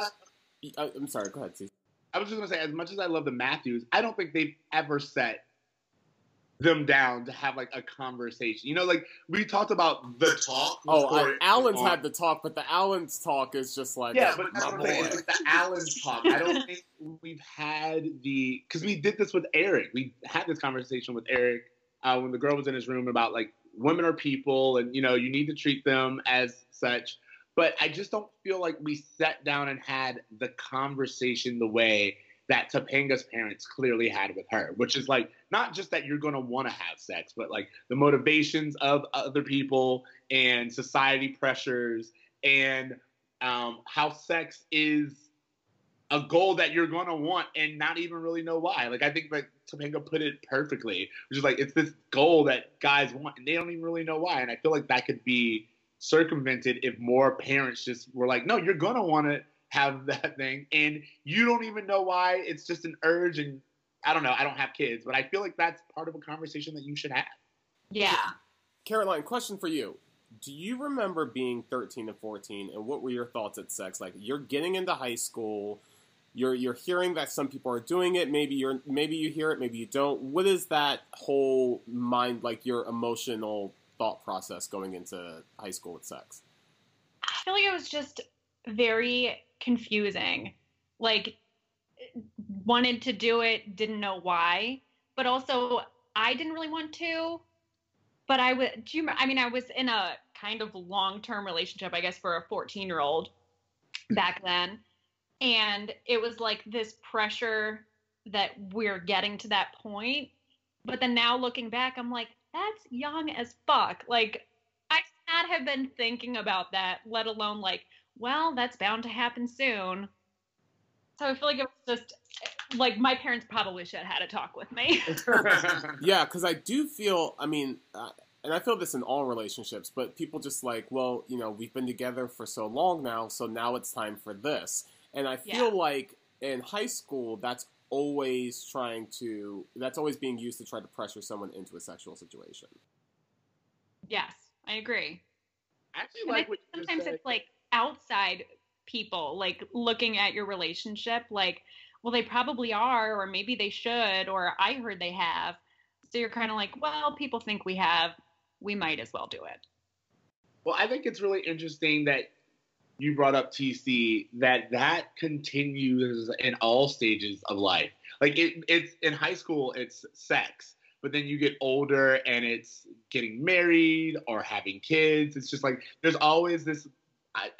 [0.76, 1.30] I, I'm sorry.
[1.30, 1.70] Go ahead, Steve.
[2.12, 4.32] I was just gonna say, as much as I love the Matthews, I don't think
[4.32, 5.44] they've ever set
[6.60, 8.68] them down to have like a conversation.
[8.68, 10.80] You know, like we talked about the talk.
[10.88, 14.30] Oh, before I, Alan's had the talk, but the Alan's talk is just like Yeah,
[14.30, 15.04] uh, but that's what I'm saying.
[15.04, 16.22] like the Alan talk.
[16.26, 16.82] I don't think
[17.22, 19.88] we've had the because we did this with Eric.
[19.94, 21.62] We had this conversation with Eric
[22.02, 25.02] uh, when the girl was in his room about like women are people and you
[25.02, 27.18] know you need to treat them as such.
[27.58, 32.18] But I just don't feel like we sat down and had the conversation the way
[32.48, 36.34] that Topanga's parents clearly had with her, which is like not just that you're going
[36.34, 42.12] to want to have sex, but like the motivations of other people and society pressures
[42.44, 42.94] and
[43.40, 45.30] um, how sex is
[46.12, 48.86] a goal that you're going to want and not even really know why.
[48.86, 52.78] Like I think that Topanga put it perfectly, which is like it's this goal that
[52.78, 54.42] guys want and they don't even really know why.
[54.42, 55.66] And I feel like that could be
[55.98, 60.36] circumvented if more parents just were like, no, you're going to want to have that
[60.36, 62.42] thing and you don't even know why.
[62.44, 63.60] It's just an urge and
[64.04, 64.34] I don't know.
[64.36, 66.94] I don't have kids, but I feel like that's part of a conversation that you
[66.96, 67.26] should have.
[67.90, 68.30] Yeah.
[68.84, 69.96] Caroline, question for you.
[70.42, 74.00] Do you remember being 13 and 14 and what were your thoughts at sex?
[74.00, 75.80] Like you're getting into high school,
[76.34, 79.58] you're you're hearing that some people are doing it, maybe you're maybe you hear it,
[79.58, 80.20] maybe you don't.
[80.20, 86.04] What is that whole mind like your emotional thought process going into high school with
[86.04, 86.42] sex?
[87.22, 88.20] I feel like it was just
[88.66, 90.54] very confusing.
[90.98, 91.36] Like,
[92.64, 94.80] wanted to do it, didn't know why,
[95.16, 95.80] but also
[96.16, 97.40] I didn't really want to.
[98.26, 98.84] But I would.
[98.84, 99.08] Do you?
[99.08, 103.30] I mean, I was in a kind of long-term relationship, I guess, for a 14-year-old
[104.10, 104.80] back then,
[105.40, 107.86] and it was like this pressure
[108.26, 110.28] that we're getting to that point.
[110.84, 112.28] But then now looking back, I'm like,
[112.58, 114.04] that's young as fuck.
[114.08, 114.46] Like,
[114.90, 117.84] I should not have been thinking about that, let alone like,
[118.18, 120.08] well, that's bound to happen soon.
[121.18, 122.14] So I feel like it was just
[122.76, 125.02] like my parents probably should have had a talk with me.
[126.00, 128.10] Yeah, because I do feel, I mean, uh,
[128.44, 131.72] and I feel this in all relationships, but people just like, well, you know, we've
[131.74, 134.84] been together for so long now, so now it's time for this.
[135.12, 135.76] And I feel Yeah.
[135.76, 140.88] like in high school, that's always trying to, that's always being used to try to
[140.88, 142.68] pressure someone into a sexual situation.
[144.08, 144.32] yes,
[144.66, 145.22] I agree.
[145.94, 148.44] Actually And I what think you just sometimes it's like outside
[148.86, 151.62] people, like looking at your relationship, like,
[152.02, 155.56] well, they probably are, or maybe they should, or I heard they have.
[156.10, 158.12] So you're kind of like, well, people think we have,
[158.60, 159.66] we might as well do it.
[160.64, 162.30] Well, I think it's really interesting that
[162.98, 167.90] you brought up TC that that continues in all stages of life.
[168.20, 172.86] Like it, it's in high school, it's sex, but then you get older and it's
[173.10, 175.36] getting married or having kids.
[175.36, 176.88] It's just like there's always this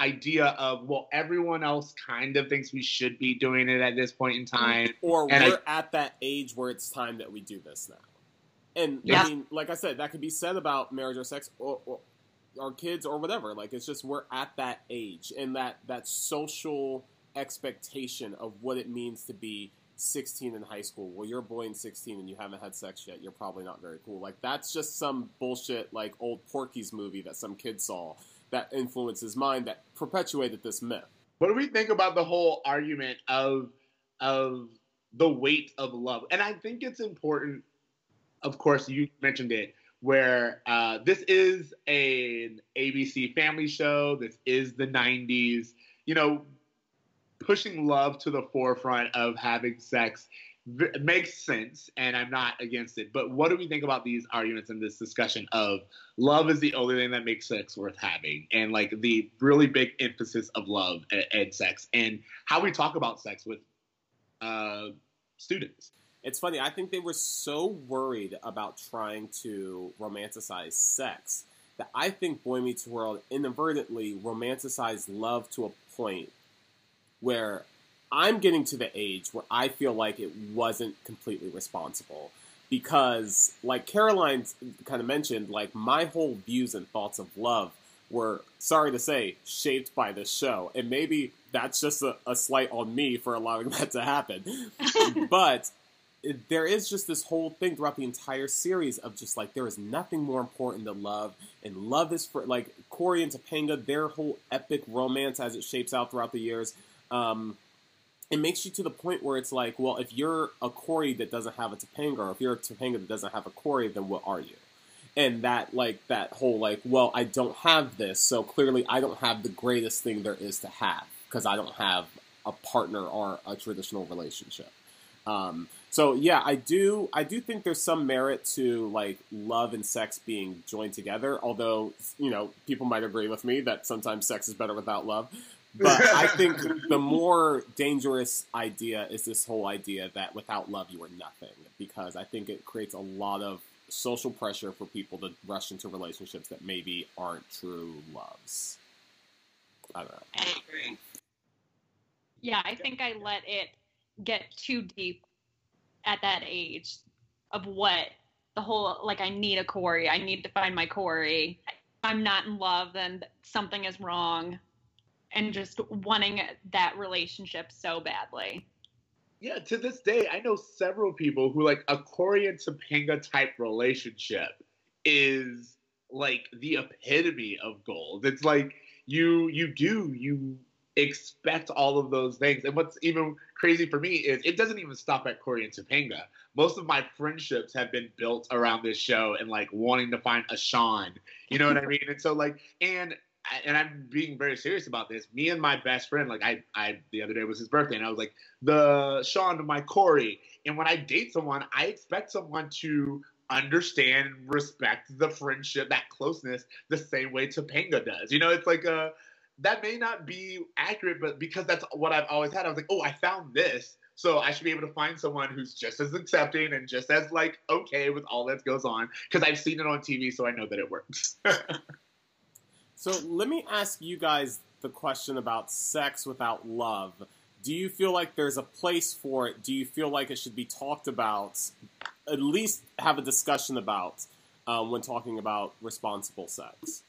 [0.01, 4.13] idea of well, everyone else kind of thinks we should be doing it at this
[4.13, 4.89] point in time.
[5.03, 7.97] Or And we're at that age where it's time that we do this now.
[8.75, 9.23] And Yeah.
[9.23, 12.01] I mean, like I said, that could be said about marriage or sex or, or
[12.59, 13.55] our kids or whatever.
[13.55, 17.05] Like it's just we're at that age and that that social
[17.37, 21.11] expectation of what it means to be 16 in high school.
[21.11, 23.21] Well, you're a boy in 16 and you haven't had sex yet.
[23.21, 24.21] You're probably not very cool.
[24.21, 28.15] Like that's just some bullshit like old Porky's movie that some kid saw
[28.51, 31.05] that influenced his mind that perpetuated this myth.
[31.39, 33.71] What do we think about the whole argument of
[34.21, 34.69] of
[35.13, 36.25] the weight of love?
[36.31, 37.65] And I think it's important.
[38.43, 44.17] Of course, you mentioned it, where uh, this is an ABC family show.
[44.17, 45.69] This is the '90s.
[46.07, 46.43] You know,
[47.41, 50.29] pushing love to the forefront of having sex
[50.67, 53.13] v- makes sense, and I'm not against it.
[53.13, 55.81] But what do we think about these arguments and this discussion of
[56.17, 59.91] love is the only thing that makes sex worth having, and like the really big
[60.01, 63.59] emphasis of love and, and sex, and how we talk about sex with
[64.41, 64.89] uh,
[65.39, 65.93] students?
[66.29, 66.61] It's funny.
[66.61, 71.45] I think they were so worried about trying to romanticize sex
[71.79, 76.31] that I think Boy Meets World inadvertently romanticized love to a point
[77.21, 77.63] where
[78.13, 82.31] I'm getting to the age where I feel like it wasn't completely responsible.
[82.69, 84.45] Because, like Caroline
[84.85, 87.73] kind of mentioned, like my whole views and thoughts of love
[88.11, 90.73] were, sorry to say, shaped by this show.
[90.75, 94.71] And maybe that's just a, a slight on me for allowing that to happen.
[95.31, 95.71] but
[96.23, 99.67] it- there is just this whole thing throughout the entire series of just like there
[99.67, 104.09] is nothing more important than love, and love is for like Cory and Topanga, their
[104.09, 106.75] whole epic romance as it shapes out throughout the years.
[107.11, 107.57] Um,
[108.31, 111.31] it makes you to the point where it's like, well, if you're a Cory that
[111.31, 114.09] doesn't have a Topanga, or if you're a Topanga that doesn't have a Cory, then
[114.09, 114.57] what are you?
[115.17, 119.19] And that like that whole like, well, I don't have this, so clearly I don't
[119.19, 122.07] have the greatest thing there is to have because I don't have
[122.45, 124.71] a partner or a traditional relationship.
[125.27, 127.09] Um, so yeah, I do.
[127.13, 131.39] I do think there's some merit to like love and sex being joined together.
[131.43, 135.29] Although you know, people might agree with me that sometimes sex is better without love.
[135.75, 141.03] But I think the more dangerous idea is this whole idea that without love you
[141.05, 141.55] are nothing.
[141.79, 145.89] Because I think it creates a lot of social pressure for people to rush into
[145.89, 148.77] relationships that maybe aren't true loves.
[149.95, 150.19] I don't know.
[150.37, 150.99] I agree.
[152.41, 153.71] Yeah, I think I let it
[154.23, 155.25] get too deep
[156.09, 156.97] at that age
[157.53, 158.07] of what
[158.57, 161.61] the whole like I need a Cory, I need to find my Cory.
[162.03, 164.59] I'm not in love, then something is wrong,
[165.33, 166.41] and just wanting
[166.73, 168.67] that relationship so badly.
[169.41, 173.51] Yeah, to this day, I know several people who like a Cory and Topanga type
[173.59, 174.49] relationship
[175.05, 175.77] is
[176.11, 178.25] like the epitome of gold.
[178.27, 178.75] It's like
[179.07, 180.59] you you do you
[180.99, 182.65] expect all of those things.
[182.65, 186.23] And what's even crazy for me is it doesn't even stop at Cory and Topanga.
[186.57, 190.45] Most of my friendships have been built around this show and like wanting to find
[190.51, 191.13] a Sean.
[191.51, 192.01] You know what I mean?
[192.09, 193.15] And so like and
[193.65, 195.27] and I'm being very serious about this.
[195.33, 198.05] Me and my best friend, like I, I the other day was his birthday, and
[198.05, 200.41] I was like the Sean to my Cory.
[200.67, 206.65] And when I date someone, I expect someone to understand respect the friendship, that closeness,
[206.89, 208.31] the same way Topanga does.
[208.31, 209.13] You know, it's like a
[209.61, 212.87] that may not be accurate, but because that's what I've always had, I was like,
[212.91, 213.97] oh, I found this.
[214.15, 217.31] So I should be able to find someone who's just as accepting and just as
[217.31, 220.51] like okay with all that goes on because I've seen it on TV, so I
[220.51, 221.37] know that it works.
[223.01, 227.13] So let me ask you guys the question about sex without love.
[227.63, 229.63] Do you feel like there's a place for it?
[229.63, 231.61] Do you feel like it should be talked about?
[232.27, 234.27] At least have a discussion about
[234.67, 237.05] um, when talking about responsible sex.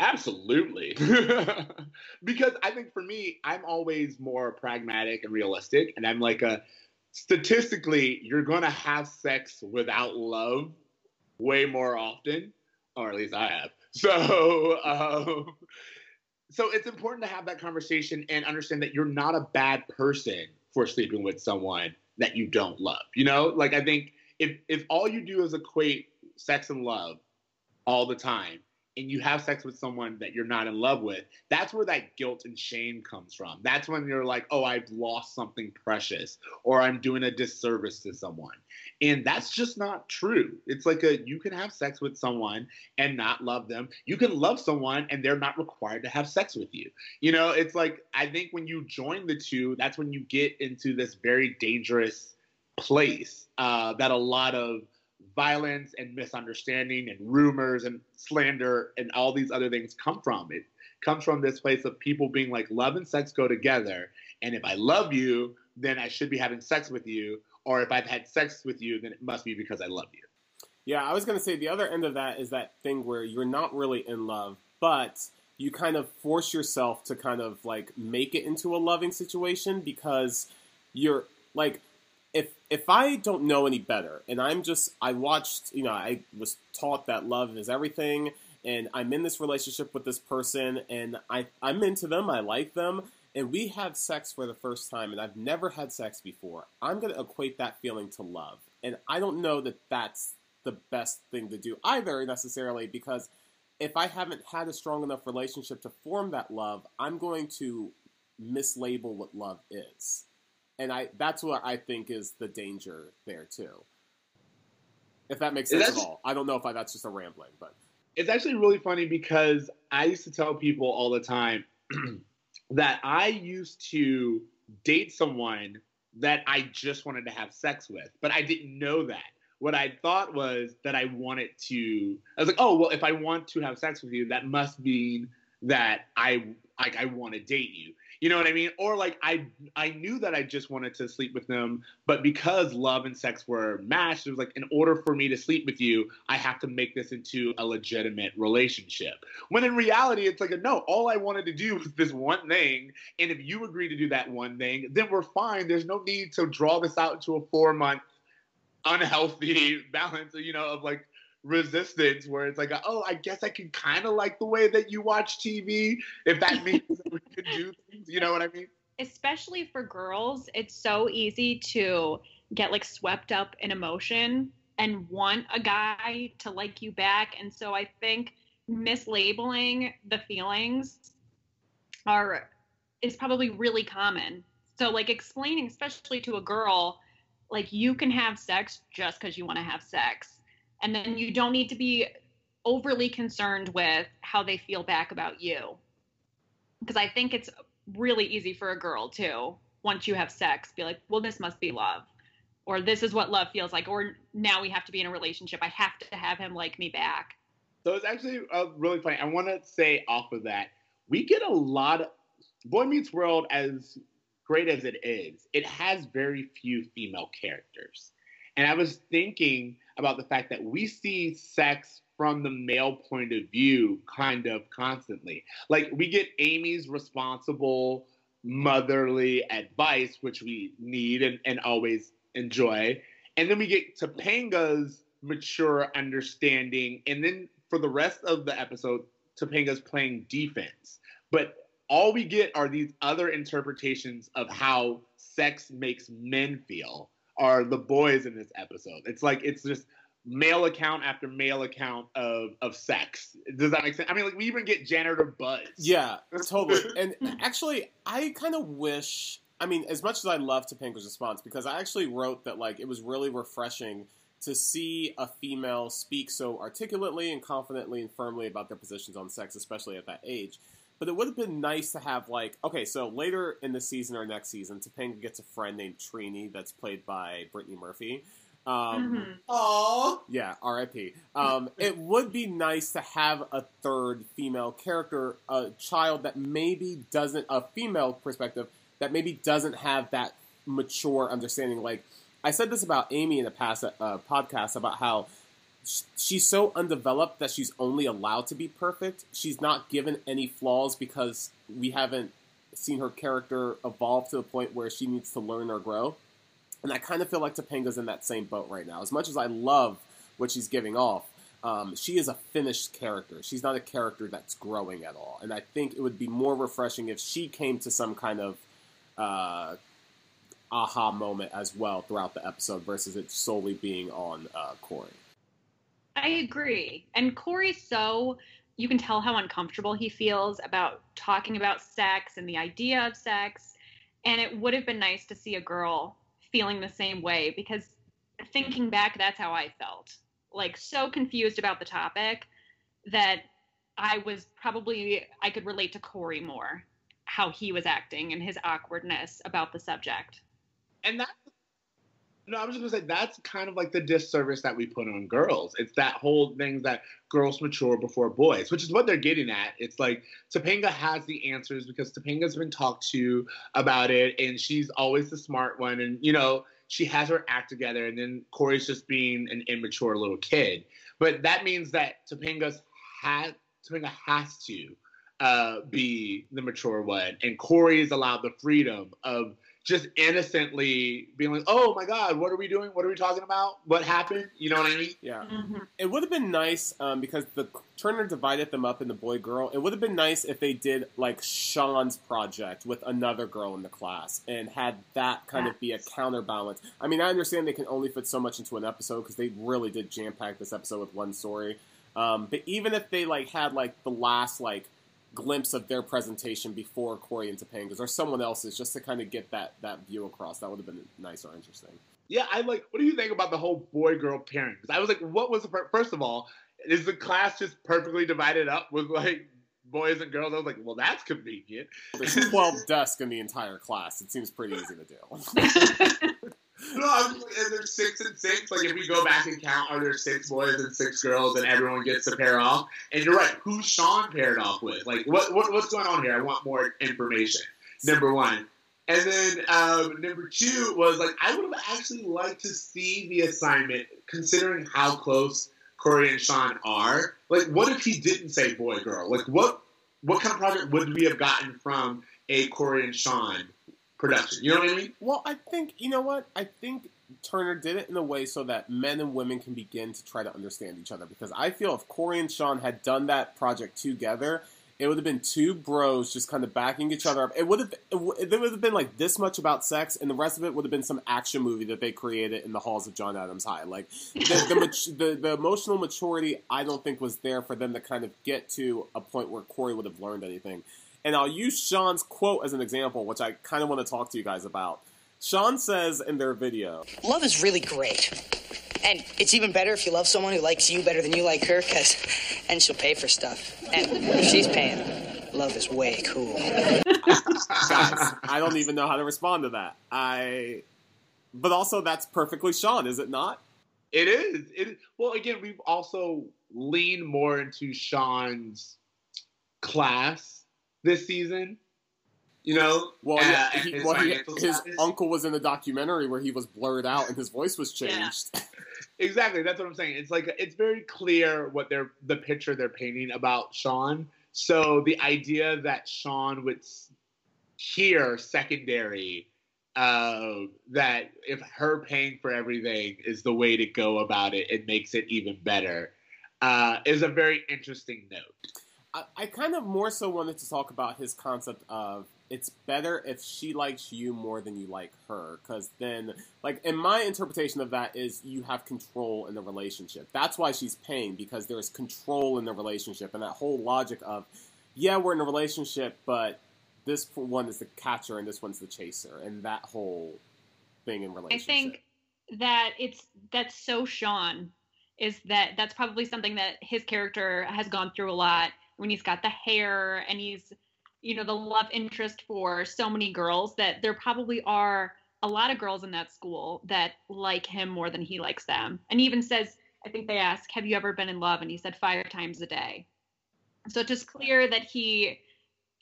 [0.00, 0.94] Absolutely.
[2.24, 5.92] because I think for me, I'm always more pragmatic and realistic.
[5.96, 6.62] And I'm like, a,
[7.12, 10.72] statistically, you're going to have sex without love
[11.38, 12.52] way more often,
[12.96, 13.70] or at least I have.
[13.92, 15.46] So, um,
[16.48, 20.46] so it's important to have that conversation and understand that you're not a bad person
[20.72, 23.02] for sleeping with someone that you don't love.
[23.16, 27.16] You know, like I think if if all you do is equate sex and love
[27.84, 28.60] all the time,
[28.96, 32.16] and you have sex with someone that you're not in love with, that's where that
[32.16, 33.60] guilt and shame comes from.
[33.62, 38.12] That's when you're like, oh, I've lost something precious, or I'm doing a disservice to
[38.12, 38.56] someone.
[39.00, 40.58] And that's just not true.
[40.66, 42.66] It's like a you can have sex with someone
[42.98, 43.88] and not love them.
[44.06, 46.90] You can love someone and they're not required to have sex with you.
[47.20, 50.56] You know, it's like I think when you join the two, that's when you get
[50.60, 52.34] into this very dangerous
[52.76, 54.82] place uh, that a lot of
[55.34, 60.48] violence and misunderstanding and rumors and slander and all these other things come from.
[60.50, 60.64] It
[61.04, 64.10] comes from this place of people being like, love and sex go together.
[64.42, 67.40] And if I love you, then I should be having sex with you.
[67.64, 70.22] Or if I've had sex with you, then it must be because I love you.
[70.84, 73.22] Yeah, I was going to say the other end of that is that thing where
[73.22, 75.20] you're not really in love, but
[75.58, 79.82] you kind of force yourself to kind of like make it into a loving situation
[79.82, 80.50] because
[80.94, 81.80] you're like
[82.32, 86.20] if if I don't know any better and I'm just I watched, you know, I
[86.36, 88.30] was taught that love is everything
[88.64, 92.74] and I'm in this relationship with this person and I I'm into them, I like
[92.74, 93.02] them
[93.34, 96.66] and we have sex for the first time and I've never had sex before.
[96.80, 98.58] I'm to equate that feeling to love.
[98.82, 103.28] And I don't know that that's the best thing to do either necessarily because
[103.78, 107.90] if I haven't had a strong enough relationship to form that love, I'm going to
[108.40, 110.26] mislabel what love is.
[110.80, 113.84] And I that's what I think is the danger there too.
[115.28, 116.20] If that makes sense at all.
[116.24, 117.74] I don't know if I, that's just a rambling, but
[118.16, 121.64] it's actually really funny because I used to tell people all the time
[122.70, 124.40] that I used to
[124.82, 125.80] date someone
[126.18, 129.22] that I just wanted to have sex with, but I didn't know that.
[129.58, 132.16] What I thought was that I wanted to.
[132.38, 134.80] I was like, oh well, if I want to have sex with you, that must
[134.80, 135.28] mean
[135.60, 136.44] that I
[136.80, 137.92] like I want to date you.
[138.20, 138.70] You know what I mean?
[138.78, 142.74] Or like I I knew that I just wanted to sleep with them, but because
[142.74, 145.80] love and sex were matched, it was like in order for me to sleep with
[145.80, 149.14] you, I have to make this into a legitimate relationship.
[149.48, 150.78] When in reality, it's like a no.
[150.86, 154.08] All I wanted to do was this one thing, and if you agree to do
[154.10, 155.66] that one thing, then we're fine.
[155.66, 158.02] There's no need to draw this out into a four month
[158.84, 161.06] unhealthy balance, you know, of like
[161.42, 164.90] resistance where it's like, oh, I guess I can kind of like the way that
[164.90, 166.99] you watch TV if that means
[167.42, 168.08] could do things.
[168.08, 168.68] You know what I mean?
[169.00, 172.20] especially for girls, it's so easy to
[172.54, 177.34] get like swept up in emotion and want a guy to like you back.
[177.40, 178.34] And so I think
[178.70, 181.12] mislabeling the feelings
[182.06, 182.50] are
[183.02, 184.44] is probably really common.
[184.78, 187.00] So like explaining especially to a girl
[187.50, 190.40] like you can have sex just cuz you want to have sex.
[190.82, 192.06] And then you don't need to be
[192.64, 195.78] overly concerned with how they feel back about you.
[196.80, 197.50] Because I think it's
[197.96, 201.58] really easy for a girl too once you have sex be like well this must
[201.60, 202.02] be love
[202.66, 205.10] or this is what love feels like or now we have to be in a
[205.10, 207.36] relationship i have to have him like me back
[207.84, 209.16] So it's actually uh, really funny.
[209.16, 210.68] I want to say off of that,
[211.08, 212.08] we get a lot of
[212.66, 213.98] Boy Meets World, as
[214.46, 218.12] great as it is, it has very few female characters.
[218.56, 223.32] And I was thinking about the fact that we see sex from the male point
[223.32, 225.42] of view kind of constantly.
[225.68, 228.06] Like we get Amy's responsible
[228.44, 233.00] motherly advice, which we need and, and always enjoy.
[233.36, 237.02] And then we get Topanga's mature understanding.
[237.06, 239.02] And then for the rest of the episode,
[239.36, 241.00] Topanga's playing defense.
[241.30, 241.54] But
[241.88, 247.10] all we get are these other interpretations of how sex makes men feel
[247.40, 249.02] are the boys in this episode.
[249.06, 249.86] It's like it's just
[250.26, 253.36] male account after male account of of sex.
[253.56, 254.08] Does that make sense?
[254.08, 255.66] I mean, like we even get janitor Buzz.
[255.78, 256.82] Yeah, totally.
[256.96, 259.40] and actually, I kind of wish.
[259.58, 262.78] I mean, as much as I love Topanga's response, because I actually wrote that like
[262.78, 264.06] it was really refreshing
[264.42, 269.28] to see a female speak so articulately and confidently and firmly about their positions on
[269.28, 270.58] sex, especially at that age.
[271.00, 274.16] But it would have been nice to have like okay, so later in the season
[274.16, 278.22] or next season, Topanga gets a friend named Trini that's played by Brittany Murphy.
[278.66, 280.20] Um, Aww.
[280.28, 281.14] yeah, R.I.P.
[281.34, 287.02] Um, it would be nice to have a third female character, a child that maybe
[287.10, 290.34] doesn't, a female perspective that maybe doesn't have that
[290.66, 291.82] mature understanding.
[291.82, 292.04] Like
[292.44, 295.39] I said this about Amy in a past uh, podcast about how sh-
[296.16, 299.24] she's so undeveloped that she's only allowed to be perfect.
[299.32, 302.32] She's not given any flaws because we haven't
[302.74, 306.16] seen her character evolve to the point where she needs to learn or grow.
[306.82, 309.02] And I kind of feel like Topanga's in that same boat right now.
[309.02, 309.98] As much as I love
[310.38, 311.24] what she's giving off,
[311.62, 313.42] um, she is a finished character.
[313.42, 315.38] She's not a character that's growing at all.
[315.42, 318.56] And I think it would be more refreshing if she came to some kind of
[319.18, 319.76] uh,
[320.72, 325.10] aha moment as well throughout the episode versus it solely being on uh, Cory.
[326.22, 327.06] I agree.
[327.14, 328.38] And Cory's so
[328.76, 333.16] you can tell how uncomfortable he feels about talking about sex and the idea of
[333.16, 333.74] sex.
[334.24, 336.16] And it would have been nice to see a girl
[336.52, 337.84] feeling the same way because
[338.52, 340.16] thinking back, that's how I felt.
[340.52, 342.46] Like so confused about the topic
[343.10, 343.42] that
[343.96, 346.84] I was probably I could relate to Cory more,
[347.24, 350.40] how he was acting and his awkwardness about the subject.
[351.04, 351.30] And that
[352.50, 355.06] no, I was just gonna say that's kind of like the disservice that we put
[355.06, 355.74] on girls.
[355.78, 359.74] It's that whole thing that girls mature before boys, which is what they're getting at.
[359.78, 360.24] It's like
[360.54, 365.38] Topanga has the answers because Topanga's been talked to about it, and she's always the
[365.38, 369.48] smart one, and you know she has her act together, and then Cory's just being
[369.50, 370.84] an immature little kid.
[371.20, 372.82] But that means that Topanga's
[373.22, 373.54] had
[373.88, 374.96] Topanga has to
[375.38, 379.56] uh, be the mature one, and Cory is allowed the freedom of
[379.90, 382.90] just innocently being like, "Oh my God, what are we doing?
[382.94, 383.78] What are we talking about?
[383.84, 385.10] What happened?" You know what I mean?
[385.20, 385.44] Yeah.
[385.98, 387.68] It would have been nice um, because the
[387.98, 389.68] Turner divided them up into boy girl.
[389.74, 393.82] It would have been nice if they did like Sean's project with another girl in
[393.82, 396.80] the class and had that kind of be a counterbalance.
[397.00, 399.48] I mean, I understand they can only fit so much into an episode because they
[399.58, 401.78] really did jam pack this episode with one story.
[402.16, 404.88] Um, but even if they like had like the last like
[405.34, 409.30] glimpse of their presentation before Cory and Topanga's or someone else's, just to kind of
[409.30, 411.98] get that that view across, that would have been nice or interesting.
[412.28, 412.84] Yeah, I like.
[412.90, 414.76] What do you think about the whole boy girl pairing?
[414.80, 416.48] Because I was like, what was the per- first of all?
[416.86, 419.48] Is the class just perfectly divided up with like
[419.86, 420.52] boys and girls?
[420.54, 421.88] I was like, well, that's convenient.
[422.14, 424.20] There's 12 desks in the entire class.
[424.20, 426.26] It seems pretty easy to do.
[426.94, 428.70] No, I'm like, and there's six and six.
[428.70, 431.66] Like if we go back and count, are there six boys and six girls, and
[431.66, 432.88] everyone gets to pair off?
[433.12, 433.54] And you're right.
[433.62, 435.06] Who's Shawn paired off with?
[435.06, 436.36] Like what, what what's going on here?
[436.36, 437.62] I want more information.
[438.04, 438.66] Number one.
[439.08, 443.40] And then um, number two was like I would have actually liked to see the
[443.42, 447.34] assignment, considering how close Cory and Shawn are.
[447.48, 449.30] Like, what if he didn't say boy girl?
[449.30, 449.82] Like, what
[450.22, 453.64] what kind of project would we have gotten from a Cory and Shawn
[454.20, 454.64] production?
[454.64, 455.12] You know what I mean?
[455.20, 457.10] Well, I think you know what I think.
[457.48, 460.42] Turner did it in a way so that men and women can begin to try
[460.42, 461.26] to understand each other.
[461.26, 464.64] Because I feel if Cory and Shawn had done that project together,
[465.00, 467.52] it would have been two bros just kind of backing each other up.
[467.56, 470.28] It would have it w- there would have been like this much about sex, and
[470.28, 472.80] the rest of it would have been some action movie that they created in the
[472.80, 473.84] halls of John Adams High.
[473.84, 477.94] Like the the, mat- the the emotional maturity, I don't think was there for them
[477.94, 480.82] to kind of get to a point where Cory would have learned anything.
[481.24, 484.30] And I'll use Shawn's quote as an example, which I kind of want to talk
[484.32, 485.00] to you guys about.
[485.40, 488.30] Shawn says in their video, Love is really great.
[489.04, 491.64] And it's even better if you love someone who likes you better than you like
[491.64, 492.16] her, because,
[492.68, 493.82] and she'll pay for stuff.
[493.92, 494.98] And if she's paying,
[495.54, 496.54] love is way cool.
[497.88, 499.96] guys, I don't even know how to respond to that.
[500.12, 500.82] I,
[501.54, 503.62] but also that's perfectly Shawn, is it not?
[504.12, 504.66] It is.
[504.74, 505.56] It well again.
[505.62, 506.44] We've also
[506.74, 508.96] leaned more into Shawn's
[509.80, 510.59] class
[511.02, 511.76] this season.
[512.62, 516.26] You know, Well, uh, yeah, he, his well he, his uncle was in the documentary
[516.26, 518.50] where he was blurred out and his voice was changed.
[519.18, 519.62] Exactly.
[519.62, 520.16] That's what I'm saying.
[520.16, 524.26] It's like it's very clear what they're the picture they're painting about Shawn.
[524.52, 527.10] So the idea that Shawn would s-
[527.76, 529.48] hear secondary
[529.96, 534.86] uh, that if her paying for everything is the way to go about it, it
[534.86, 536.12] makes it even better.
[536.62, 538.79] Uh, is a very interesting note.
[539.14, 543.22] I, I kind of more so wanted to talk about his concept of it's better
[543.24, 545.60] if she likes you more than you like her.
[545.62, 550.28] Because then like in my interpretation of that is you have control in the relationship.
[550.32, 554.44] That's why she's paying because there's control in the relationship and that whole logic of
[554.96, 556.58] yeah we're in a relationship but
[557.04, 560.34] this one is the catcher and this one's the chaser and that whole
[561.04, 561.70] thing in relationship.
[561.70, 562.02] I think
[562.58, 564.70] that it's that's so Shawn
[565.18, 568.70] is that that's probably something that his character has gone through a lot
[569.00, 570.74] when he's got the hair and he's
[571.22, 575.70] you know the love interest for so many girls that there probably are a lot
[575.70, 578.98] of girls in that school that like him more than he likes them.
[579.08, 579.74] And he even says
[580.04, 581.62] i think they ask have you ever been in love?
[581.62, 583.06] And he said five times a day.
[583.88, 585.40] So it's just clear that he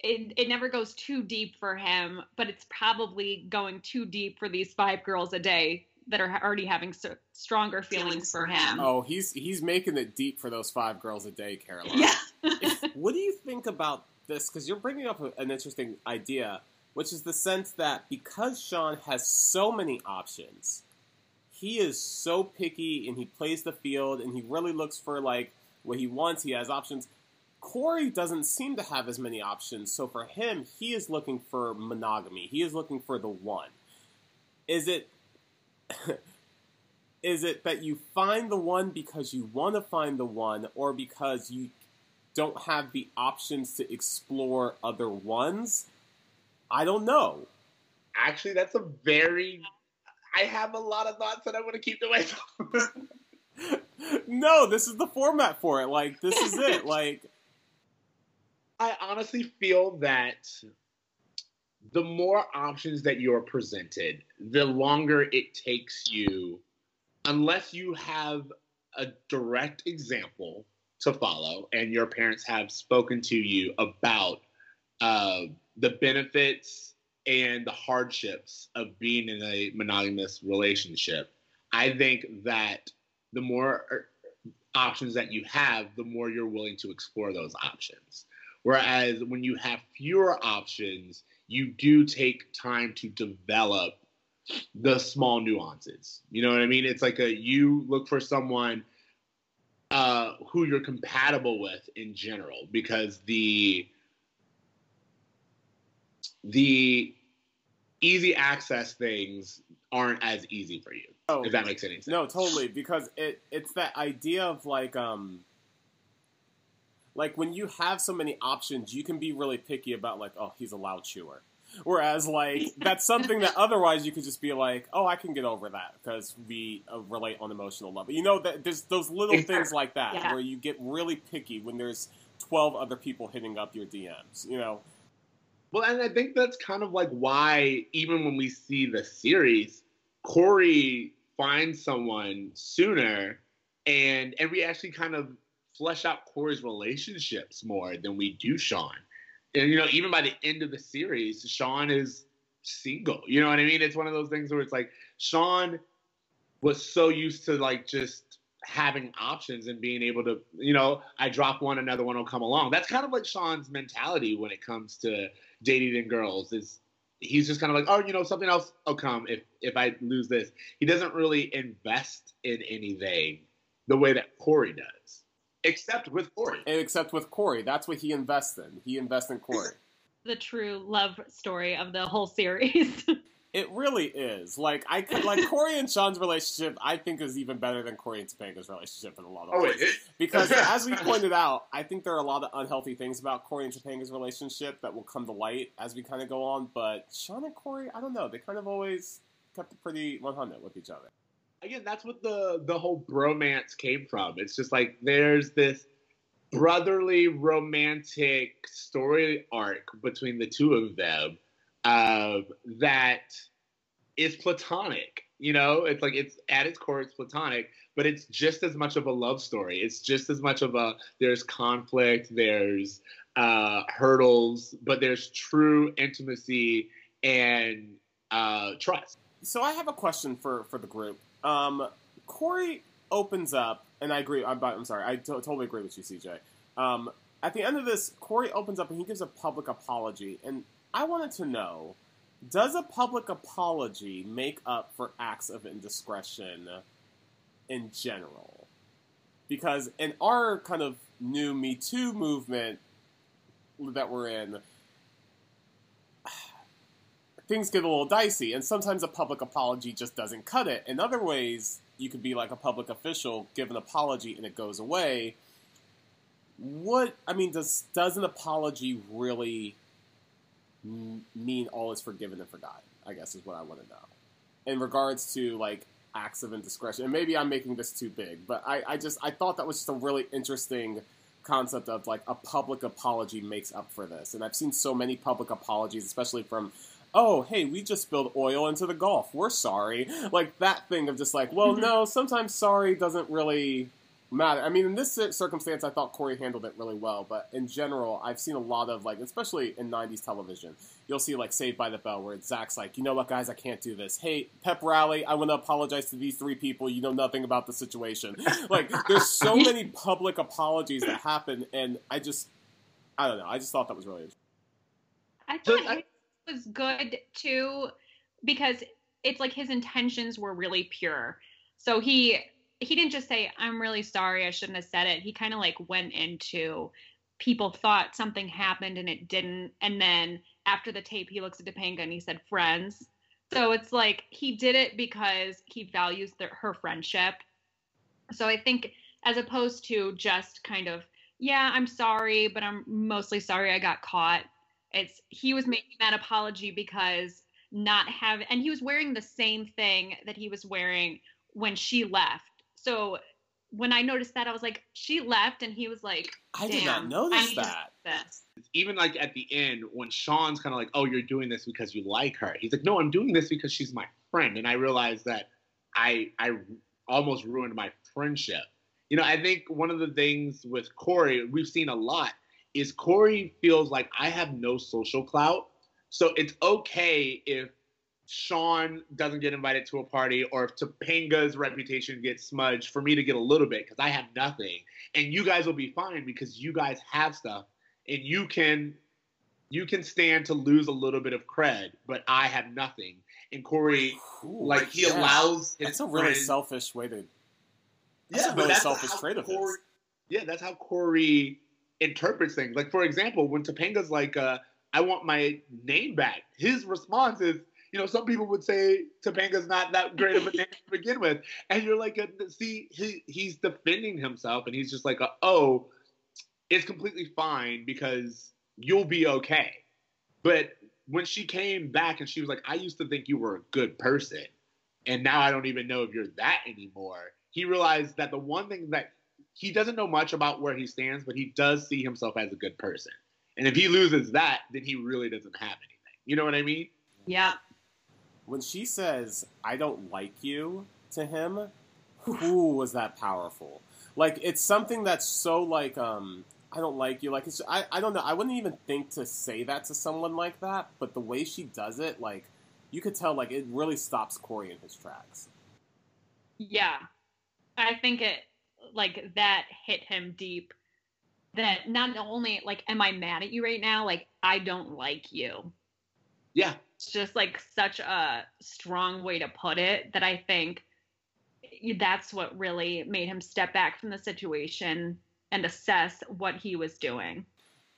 [0.00, 4.48] it, it never goes too deep for him but it's probably going too deep for
[4.48, 8.80] these five girls a day that are already having so, stronger feelings for him.
[8.80, 12.00] Oh he's he's making it deep for those five girls a day caroline.
[12.00, 12.14] Yeah
[12.94, 14.48] what do you think about this?
[14.48, 16.60] Because you're bringing up an interesting idea,
[16.94, 20.82] which is the sense that because Shawn has so many options,
[21.50, 25.52] he is so picky and he plays the field and he really looks for like
[25.82, 26.44] what he wants.
[26.44, 27.08] He has options.
[27.60, 31.74] Cory doesn't seem to have as many options, so for him, he is looking for
[31.74, 32.46] monogamy.
[32.46, 33.70] He is looking for the one.
[34.68, 35.08] Is it
[37.22, 40.92] is it that you find the one because you want to find the one, or
[40.92, 41.70] because you
[42.38, 45.86] don't have the options to explore other ones?
[46.70, 47.48] I don't know.
[48.16, 49.60] Actually, that's a very.
[50.36, 52.42] I have a lot of thoughts that I want to keep to myself.
[54.28, 55.88] No, this is the format for it.
[55.88, 56.86] Like this is it.
[56.98, 57.22] Like
[58.78, 60.48] I honestly feel that
[61.92, 66.60] the more options that you're presented, the longer it takes you,
[67.24, 68.44] unless you have
[68.96, 70.64] a direct example
[71.00, 74.40] to follow and your parents have spoken to you about
[75.00, 75.42] uh,
[75.76, 76.94] the benefits
[77.26, 81.32] and the hardships of being in a monogamous relationship.
[81.72, 82.90] I think that
[83.32, 84.08] the more er,
[84.74, 88.26] options that you have, the more you're willing to explore those options.
[88.62, 93.94] Whereas when you have fewer options, you do take time to develop
[94.74, 96.22] the small nuances.
[96.30, 96.84] You know what I mean?
[96.84, 98.84] It's like a you look for someone
[99.90, 103.88] uh, who you're compatible with in general because the
[106.44, 107.14] the
[108.00, 111.08] easy access things aren't as easy for you.
[111.30, 111.42] Oh.
[111.42, 112.06] if that makes any sense.
[112.06, 115.40] no, totally because it it's that idea of like um
[117.14, 120.52] like when you have so many options, you can be really picky about like oh
[120.58, 121.42] he's a loud chewer.
[121.84, 125.44] Whereas, like, that's something that otherwise you could just be like, oh, I can get
[125.44, 128.12] over that because we uh, relate on emotional level.
[128.12, 130.32] You know, that there's those little things like that Yeah.
[130.32, 132.08] where you get really picky when there's
[132.40, 134.80] 12 other people hitting up your DMs, you know?
[135.72, 139.82] Well, and I think that's kind of like why, even when we see the series,
[140.22, 143.38] Cory finds someone sooner,
[143.86, 145.28] and and we actually kind of
[145.76, 148.96] flesh out Cory's relationships more than we do Shawn.
[149.54, 152.24] And you know, even by the end of the series, Shawn is
[152.62, 153.22] single.
[153.26, 153.82] You know what I mean?
[153.82, 155.78] It's one of those things where it's like Shawn
[156.60, 161.28] was so used to like just having options and being able to, you know, I
[161.28, 162.70] drop one, another one will come along.
[162.70, 165.28] That's kind of like Shawn's mentality when it comes to
[165.62, 166.52] dating and girls.
[166.52, 166.80] Is
[167.20, 169.94] he's just kind of like, oh, you know, something else will come if if I
[170.00, 170.50] lose this.
[170.80, 173.40] He doesn't really invest in anything
[173.86, 175.22] the way that Cory does,
[175.64, 176.58] except with Cory.
[176.66, 178.80] And except with Cory, that's what he invests in.
[178.84, 179.70] He invests in Cory.
[180.24, 183.04] the true love story of the whole series.
[183.54, 184.58] It really is.
[184.58, 186.76] Like I could, like Cory and Shawn's relationship.
[186.84, 189.62] I think is even better than Cory and Topanga's relationship in a lot of Oh,
[189.62, 189.80] ways.
[189.80, 193.20] it- because as we pointed out, I think there are a lot of unhealthy things
[193.20, 196.44] about Cory and Topanga's relationship that will come to light as we kind of go
[196.44, 196.68] on.
[196.74, 198.28] But Shawn and Cory, I don't know.
[198.28, 199.20] They kind of always
[199.56, 201.08] kept it pretty 100 with each other.
[201.62, 204.34] Again, that's what the the whole bromance came from.
[204.36, 205.86] It's just like there's this
[206.50, 211.38] brotherly romantic story arc between the two of them
[211.84, 212.38] uh,
[212.80, 213.22] that
[214.16, 215.22] is platonic.
[215.38, 218.96] You know, it's like it's at its core, it's platonic, but it's just as much
[218.96, 219.78] of a love story.
[219.78, 223.00] It's just as much of a there's conflict, there's
[223.36, 226.88] uh, hurdles, but there's true intimacy
[227.22, 227.90] and
[228.32, 229.18] uh, trust.
[229.42, 231.20] So I have a question for for the group.
[231.44, 231.88] Um,
[232.26, 234.44] Cory opens up, and I agree.
[234.44, 235.04] I'm, I'm sorry.
[235.04, 236.38] I totally agree with you, CJ.
[236.76, 237.10] Um,
[237.42, 240.64] at the end of this, Cory opens up and he gives a public apology, and
[240.92, 241.94] I wanted to know:
[242.50, 246.68] Does a public apology make up for acts of indiscretion
[247.68, 248.66] in general?
[249.48, 252.80] Because in our kind of new Me Too movement,
[253.78, 254.58] that we're in,
[257.48, 260.84] things get a little dicey, and sometimes a public apology just doesn't cut it.
[260.86, 264.54] In other ways, you could be like a public official, give an apology, and it
[264.54, 265.34] goes away.
[266.58, 269.74] What I mean, does does an apology really
[270.84, 272.82] m- mean all is forgiven and forgotten?
[273.06, 274.06] I guess is what I want to know.
[274.66, 278.62] In regards to like acts of indiscretion, and maybe I'm making this too big, but
[278.66, 281.00] I, I just I thought that was just a really interesting
[281.48, 284.34] concept of like a public apology makes up for this.
[284.34, 286.72] And I've seen so many public apologies, especially from,
[287.14, 289.34] oh, hey, we just spilled oil into the Gulf.
[289.34, 290.08] We're sorry.
[290.32, 291.80] Like that thing of just like, well, mm-hmm.
[291.80, 293.88] no, sometimes sorry doesn't really
[294.30, 294.60] matter.
[294.60, 297.24] I mean, in this circumstance, I thought Cory handled it really well.
[297.28, 300.74] But in general, I've seen a lot of like, especially in '90s television,
[301.06, 303.54] you'll see like Saved by the Bell, where Zack's like, you know what, guys, I
[303.54, 304.18] can't do this.
[304.18, 306.88] Hey, pep rally, I want to apologize to these three people.
[306.88, 308.36] You know nothing about the situation.
[308.70, 312.48] like, there's so many public apologies that happen, and I just,
[313.16, 313.46] I don't know.
[313.46, 314.22] I just thought that was really.
[314.22, 314.40] interesting.
[315.48, 316.06] I thought it
[316.50, 317.88] was good too
[318.44, 318.82] because
[319.22, 321.38] it's like his intentions were really pure.
[321.76, 322.38] So he
[322.80, 325.20] he didn't just say I'm really sorry, I shouldn't have said it.
[325.20, 326.90] He kind of like went into
[327.38, 331.66] people thought something happened and it didn't and then after the tape he looks at
[331.66, 333.08] Topanga and he said friends.
[333.52, 337.34] So it's like he did it because he values their, her friendship.
[338.32, 338.92] So I think
[339.24, 341.02] as opposed to just kind of
[341.40, 344.42] yeah, I'm sorry, but I'm mostly sorry I got caught.
[344.92, 349.66] It's he was making that apology because not have and he was wearing the same
[349.76, 351.20] thing that he was wearing
[351.52, 352.42] when she left.
[352.74, 353.18] So
[353.70, 356.84] when I noticed that, I was like, she left, and he was like, I did
[356.84, 358.42] not "Damn, notice I that." This.
[358.72, 361.94] even like at the end when Shawn's kind of like, "Oh, you're doing this because
[361.94, 364.72] you like her." He's like, "No, I'm doing this because she's my friend." And I
[364.72, 365.50] realized that
[365.94, 366.52] I I
[367.06, 368.62] almost ruined my friendship.
[369.10, 372.32] You know, I think one of the things with Cory we've seen a lot
[372.74, 375.68] is Cory feels like I have no social clout,
[376.10, 377.70] so it's okay if
[378.26, 383.14] Shawn doesn't get invited to a party or if Topanga's reputation gets smudged for me
[383.14, 384.80] to get a little bit because I have nothing.
[385.14, 387.64] And you guys will be fine because you guys have stuff
[388.06, 388.94] and you can
[389.70, 393.16] you can stand to lose a little bit of cred, but I have nothing.
[393.52, 395.18] And Cory, like he Yeah.
[395.20, 397.24] allows That's a really friends- selfish way to.
[398.30, 399.78] That's yeah, a really selfish trait of his.
[400.28, 401.60] Yeah, that's how Cory
[402.00, 402.76] interprets things.
[402.76, 404.58] Like for example, when Topanga's like, uh,
[404.92, 407.56] "I want my name back," his response is,
[407.92, 411.20] you know, some people would say Topanga's not that great of a name to begin
[411.20, 415.28] with, and you're like, uh, see, he he's defending himself, and he's just like, uh,
[415.42, 415.88] "Oh,
[416.70, 419.72] it's completely fine because you'll be okay."
[420.42, 420.70] But
[421.06, 423.62] when she came back and she was like, "I used to think you were a
[423.72, 424.44] good person."
[425.08, 427.32] and now I don't even know if you're that anymore.
[427.50, 429.12] He realized that the one thing that
[429.58, 432.54] he doesn't know much about where he stands, but he does see himself as a
[432.54, 433.10] good person.
[433.56, 436.18] And if he loses that, then he really doesn't have anything.
[436.26, 436.88] You know what I mean?
[437.26, 437.54] Yeah.
[438.46, 441.68] When she says, I don't like you to him,
[442.18, 443.82] who was that powerful?
[444.14, 447.32] Like, it's something that's so, like, um, I don't like you.
[447.32, 448.22] Like, it's, I, I don't know.
[448.24, 451.64] I wouldn't even think to say that to someone like that, but the way she
[451.64, 452.44] does it, like,
[452.92, 455.48] you could tell, like, it really stops Cory in his tracks.
[456.58, 456.98] Yeah.
[457.76, 458.38] I think it
[458.94, 460.72] like that hit him deep.
[461.54, 465.32] That not only like am I mad at you right now, like I don't like
[465.32, 465.72] you.
[466.54, 466.74] Yeah.
[466.96, 470.84] It's just like such a strong way to put it that I think
[471.98, 475.18] that's what really made him step back from the situation
[475.52, 477.44] and assess what he was doing.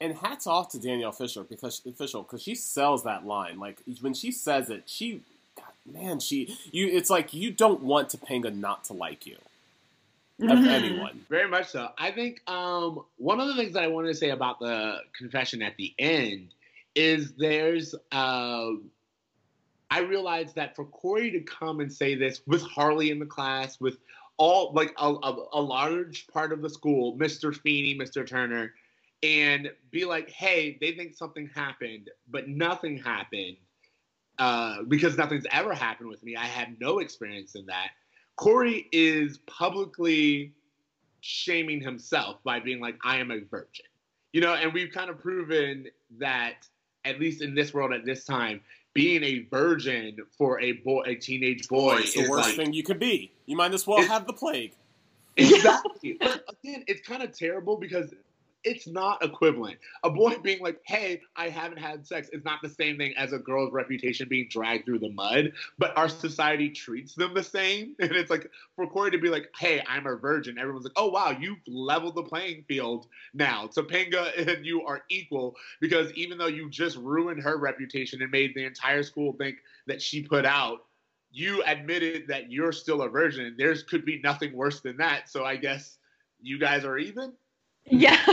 [0.01, 3.59] And hats off to Danielle Fishel because Fishel because she sells that line.
[3.59, 5.23] Like when she says it, she,
[5.57, 6.87] God, man, she you.
[6.87, 9.37] It's like you don't want Topanga not to like you,
[10.43, 11.25] of anyone.
[11.29, 11.89] Very much so.
[11.99, 15.63] I think um, one of the things that I wanted to say about the confession
[15.63, 16.55] at the end
[16.95, 17.95] is there's.
[18.13, 18.71] Uh,
[19.93, 23.81] I realized that for Cory to come and say this with Harley in the class,
[23.81, 23.99] with
[24.37, 27.55] all like a, a, a large part of the school, Mr.
[27.55, 28.27] Feeney, Mr.
[28.27, 28.73] Turner,
[29.23, 33.57] and be like, hey, they think something happened, but nothing happened
[34.39, 36.37] uh, because nothing's ever happened with me.
[36.37, 37.91] I had no experience in that.
[38.37, 40.53] Cory is publicly
[41.21, 43.87] shaming himself by being like, I am a virgin.
[44.33, 45.87] You know, and we've kind of proven
[46.19, 46.67] that,
[47.05, 48.61] at least in this world at this time,
[48.95, 52.73] being a virgin for a boy, a teenage boy, it's the is worst like, thing
[52.73, 53.33] you could be.
[53.47, 54.73] You might as well have the plague.
[55.37, 56.17] Exactly.
[56.21, 58.13] but again, it's kind of terrible because
[58.65, 59.79] it's not equivalent.
[60.05, 63.33] A boy being like, "Hey, I haven't had sex," is not the same thing as
[63.33, 65.53] a girl's reputation being dragged through the mud.
[65.79, 69.51] But our society treats them the same, and it's like for Cory to be like,
[69.59, 73.67] "Hey, I'm a virgin," everyone's like, "Oh wow, you've leveled the playing field now.
[73.67, 78.55] Topanga and you are equal because even though you just ruined her reputation and made
[78.55, 79.57] the entire school think
[79.87, 80.87] that she put out."
[81.33, 83.55] You admitted that you're still a virgin.
[83.57, 85.29] There's could be nothing worse than that.
[85.29, 85.97] So I guess
[86.43, 87.35] you guys are even.
[87.91, 88.25] Yeah.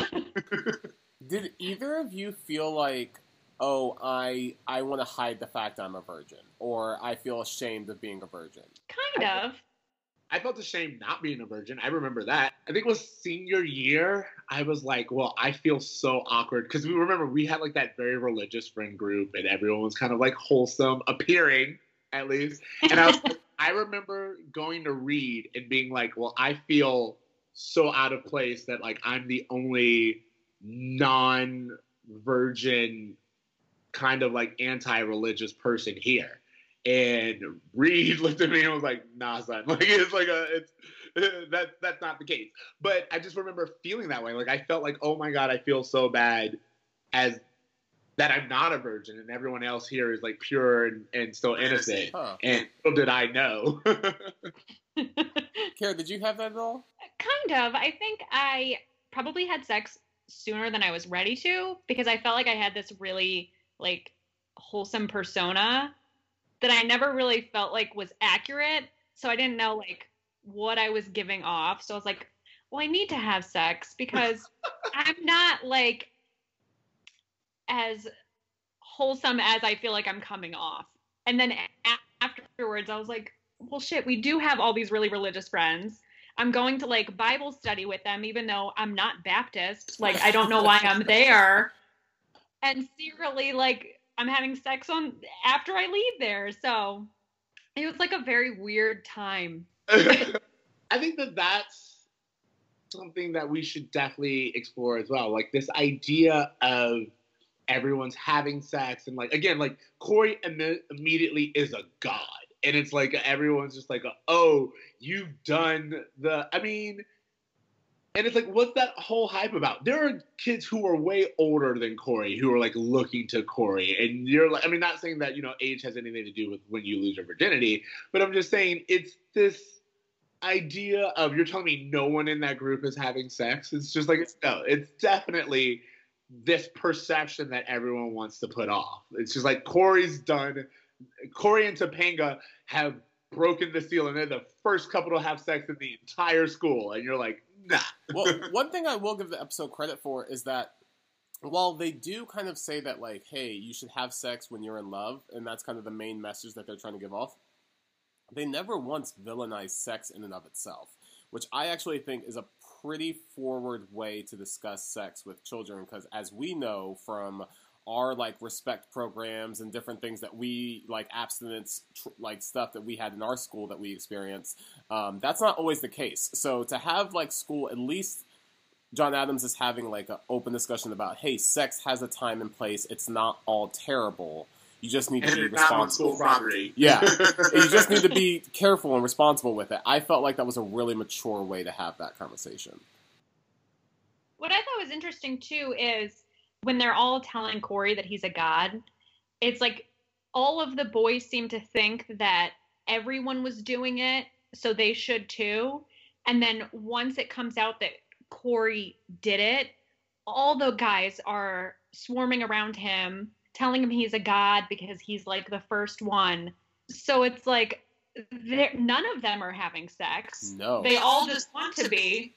[1.27, 3.19] Did either of you feel like,
[3.59, 7.89] oh, I I want to hide the fact I'm a virgin, or I feel ashamed
[7.89, 8.63] of being a virgin?
[8.87, 9.53] kind of.
[10.29, 11.79] I felt ashamed not being a virgin.
[11.81, 12.53] I remember that.
[12.67, 14.27] I think it was senior year.
[14.49, 17.95] I was like, well, I feel so awkward because we remember we had like that
[17.95, 21.79] very religious friend group, and everyone was kind of like wholesome, appearing
[22.13, 22.61] at least.
[22.89, 23.19] And I was,
[23.59, 27.17] I remember going to read and being like, well, I feel
[27.59, 30.21] so out of place that like I'm the only
[30.61, 31.77] non-virgin
[33.91, 36.39] kind of like anti-religious person here.
[36.85, 39.63] And Reed looked at me and was like, "Nah, son.
[39.67, 40.71] Like it's like a it's
[41.49, 44.33] that that's not the case." But I just remember feeling that way.
[44.33, 46.59] Like I felt like, "Oh my god, I feel so bad
[47.11, 47.39] as
[48.17, 51.55] that I'm not a virgin and everyone else here is like pure and, and still
[51.55, 52.37] innocent." Huh.
[52.43, 53.81] And little did I know.
[55.79, 56.85] Kara, did you have that at all?
[57.19, 57.75] Kind of.
[57.75, 58.79] I think I
[59.11, 59.97] probably had sex
[60.27, 64.11] sooner than I was ready to because I felt like I had this really like
[64.57, 65.93] wholesome persona
[66.61, 68.85] that I never really felt like was accurate.
[69.15, 70.07] So I didn't know like
[70.43, 71.81] what I was giving off.
[71.81, 72.27] So I was like,
[72.71, 74.47] well, I need to have sex because
[74.93, 76.09] I'm not like
[77.69, 78.07] as
[78.79, 80.85] wholesome as I feel like I'm coming off.
[81.25, 85.09] And then a- afterwards, I was like, well, shit, we do have all these really
[85.09, 85.99] religious friends.
[86.37, 89.99] I'm going to like Bible study with them, even though I'm not Baptist.
[89.99, 91.71] Like, I don't know why I'm there.
[92.61, 95.13] And secretly, like, I'm having sex on
[95.45, 96.51] after I leave there.
[96.51, 97.07] So
[97.75, 99.65] it was like a very weird time.
[99.89, 101.97] I think that that's
[102.89, 105.31] something that we should definitely explore as well.
[105.31, 107.03] Like this idea of
[107.67, 112.21] everyone's having sex and like again, like Cory imme- immediately is a god,
[112.63, 116.47] and it's like everyone's just like, oh, you've done the.
[116.53, 117.05] I mean.
[118.15, 119.85] And it's like, what's that whole hype about?
[119.85, 123.95] There are kids who are way older than Cory who are like looking to Cory.
[123.99, 126.49] And you're like, I mean, not saying that, you know, age has anything to do
[126.49, 129.81] with when you lose your virginity, but I'm just saying it's this
[130.41, 133.71] idea of you're telling me no one in that group is having sex.
[133.71, 135.83] It's just like, no, it's definitely
[136.43, 139.03] this perception that everyone wants to put off.
[139.11, 140.65] It's just like Cory's done,
[141.33, 142.95] Cory and Topanga have
[143.31, 146.93] broken the seal and they're the first couple to have sex in the entire school.
[146.93, 147.79] And you're like, nah.
[148.13, 150.73] well, one thing I will give the episode credit for is that
[151.41, 154.79] while they do kind of say that, like, hey, you should have sex when you're
[154.79, 157.35] in love, and that's kind of the main message that they're trying to give off,
[158.33, 160.89] they never once villainize sex in and of itself,
[161.29, 162.45] which I actually think is a
[162.81, 167.45] pretty forward way to discuss sex with children, because as we know from
[167.87, 172.81] our like respect programs and different things that we like abstinence tr- like stuff that
[172.83, 174.59] we had in our school that we experienced
[174.91, 176.29] um, that's not always the case.
[176.33, 178.25] So to have like school at least
[178.93, 182.55] john adams is having like an open discussion about hey sex has a time and
[182.55, 182.85] place.
[182.89, 184.47] It's not all terrible.
[184.81, 186.17] You just need to be it's not on responsible.
[186.17, 186.71] property.
[186.75, 187.01] yeah.
[187.53, 189.79] You just need to be careful and responsible with it.
[189.85, 192.79] I felt like that was a really mature way to have that conversation.
[194.37, 196.13] What I thought was interesting too is
[196.63, 198.81] when they're all telling Cory that he's a god,
[199.41, 199.85] it's like
[200.33, 202.51] all of the boys seem to think that
[202.87, 205.83] everyone was doing it, so they should too.
[206.27, 207.91] And then once it comes out that
[208.29, 209.69] Cory did it,
[210.25, 215.49] all the guys are swarming around him, telling him he's a god because he's like
[215.49, 216.51] the first one.
[216.89, 217.81] So it's like
[218.77, 220.53] none of them are having sex.
[220.57, 222.33] no They all just want to be.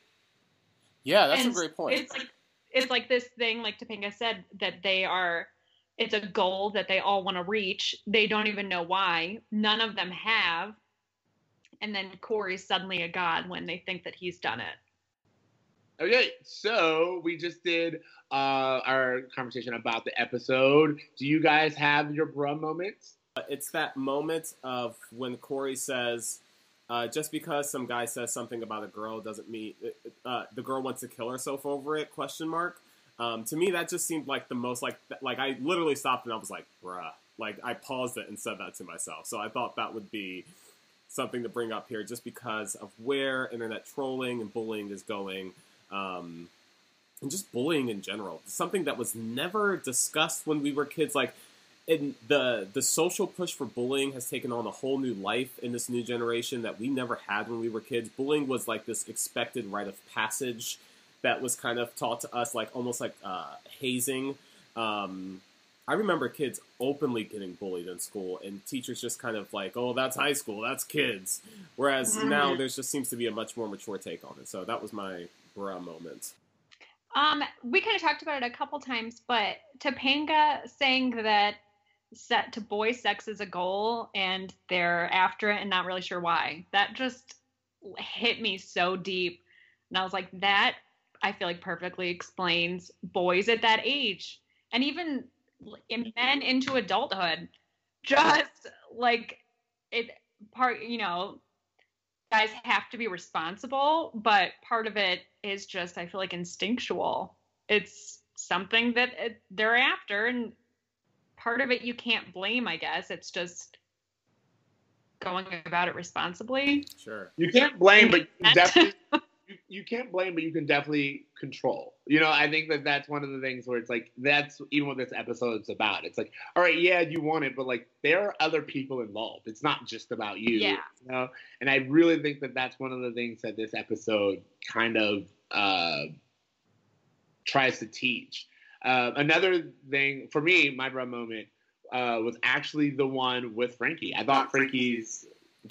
[1.05, 2.29] yeah that's And a great point It's like
[2.71, 5.49] it's like this thing, like Topanga said, that they are.
[5.99, 7.95] It's a goal that they all want to reach.
[8.07, 9.39] They don't even know why.
[9.53, 10.73] None of them have.
[11.83, 16.03] And then Cory's suddenly a god when they think that he's done it.
[16.03, 17.97] Okay, so we just did
[18.31, 20.99] uh, our conversation about the episode.
[21.19, 23.17] Do you guys have your bruh moments?
[23.51, 26.41] It's that moment of when Cory says,
[26.91, 29.75] uh, "Just because some guy says something about a girl doesn't mean
[30.27, 32.81] uh, the girl wants to kill herself over it?" Question mark.
[33.19, 36.35] Um, to me, that just seemed like the most like like I literally stopped and
[36.35, 39.27] I was like, "Bruh!" Like I paused it and said that to myself.
[39.27, 40.45] So I thought that would be
[41.09, 45.53] something to bring up here, just because of where internet trolling and bullying is going.
[45.91, 46.49] Um,
[47.23, 48.41] and just bullying in general.
[48.47, 51.15] Something that was never discussed when we were kids.
[51.15, 51.35] Like,
[51.89, 55.73] and the the social push for bullying has taken on a whole new life in
[55.73, 58.09] this new generation that we never had when we were kids.
[58.09, 60.79] Bullying was like this expected rite of passage
[61.23, 64.37] that was kind of taught to us, like almost like uh, hazing.
[64.77, 65.41] Um,
[65.89, 69.93] I remember kids openly getting bullied in school, and teachers just kind of like, "Oh,
[69.93, 71.43] that's high school, that's kids."
[71.77, 74.49] Whereas now there just seems to be a much more mature take on it.
[74.49, 75.27] So that was my
[75.57, 76.33] bruh moment.
[77.17, 81.57] Um, we kind of talked about it a couple times, but Topanga saying that
[82.13, 86.21] set to boy sex as a goal and they're after it and not really sure
[86.21, 86.67] why.
[86.73, 87.35] That just
[87.99, 89.43] hit me so deep.
[89.91, 90.77] And I was like, that
[91.23, 94.41] I feel like perfectly explains boys at that age
[94.73, 95.25] and even
[95.91, 97.49] men into adulthood.
[98.03, 99.39] Just like
[99.93, 100.11] it
[100.53, 101.41] part, you know,
[102.33, 107.37] guys have to be responsible, but part of it is just I feel like instinctual.
[107.69, 110.53] It's something that it, they're after, and
[111.41, 112.69] part of it you can't blame.
[112.69, 113.79] I guess it's just
[115.21, 116.87] going about it responsibly.
[117.03, 117.33] Sure.
[117.37, 118.93] You can't blame, but you can definitely
[119.47, 121.95] you, you can't blame, but you can definitely control.
[122.07, 124.89] You know, I think that that's one of the things where it's like that's even
[124.89, 126.05] what this episode is about.
[126.05, 129.49] It's like, all right, yeah, you want it, but like there are other people involved.
[129.49, 130.59] It's not just about you.
[130.59, 130.77] Yeah.
[131.03, 131.29] You know,
[131.61, 135.25] and I really think that that's one of the things that this episode kind of
[135.51, 136.05] uh,
[137.45, 138.47] tries to teach.
[138.85, 141.49] Uh, another thing for me, my bruh moment
[141.93, 144.15] uh, was actually the one with Frankie.
[144.17, 145.27] I thought Frankie's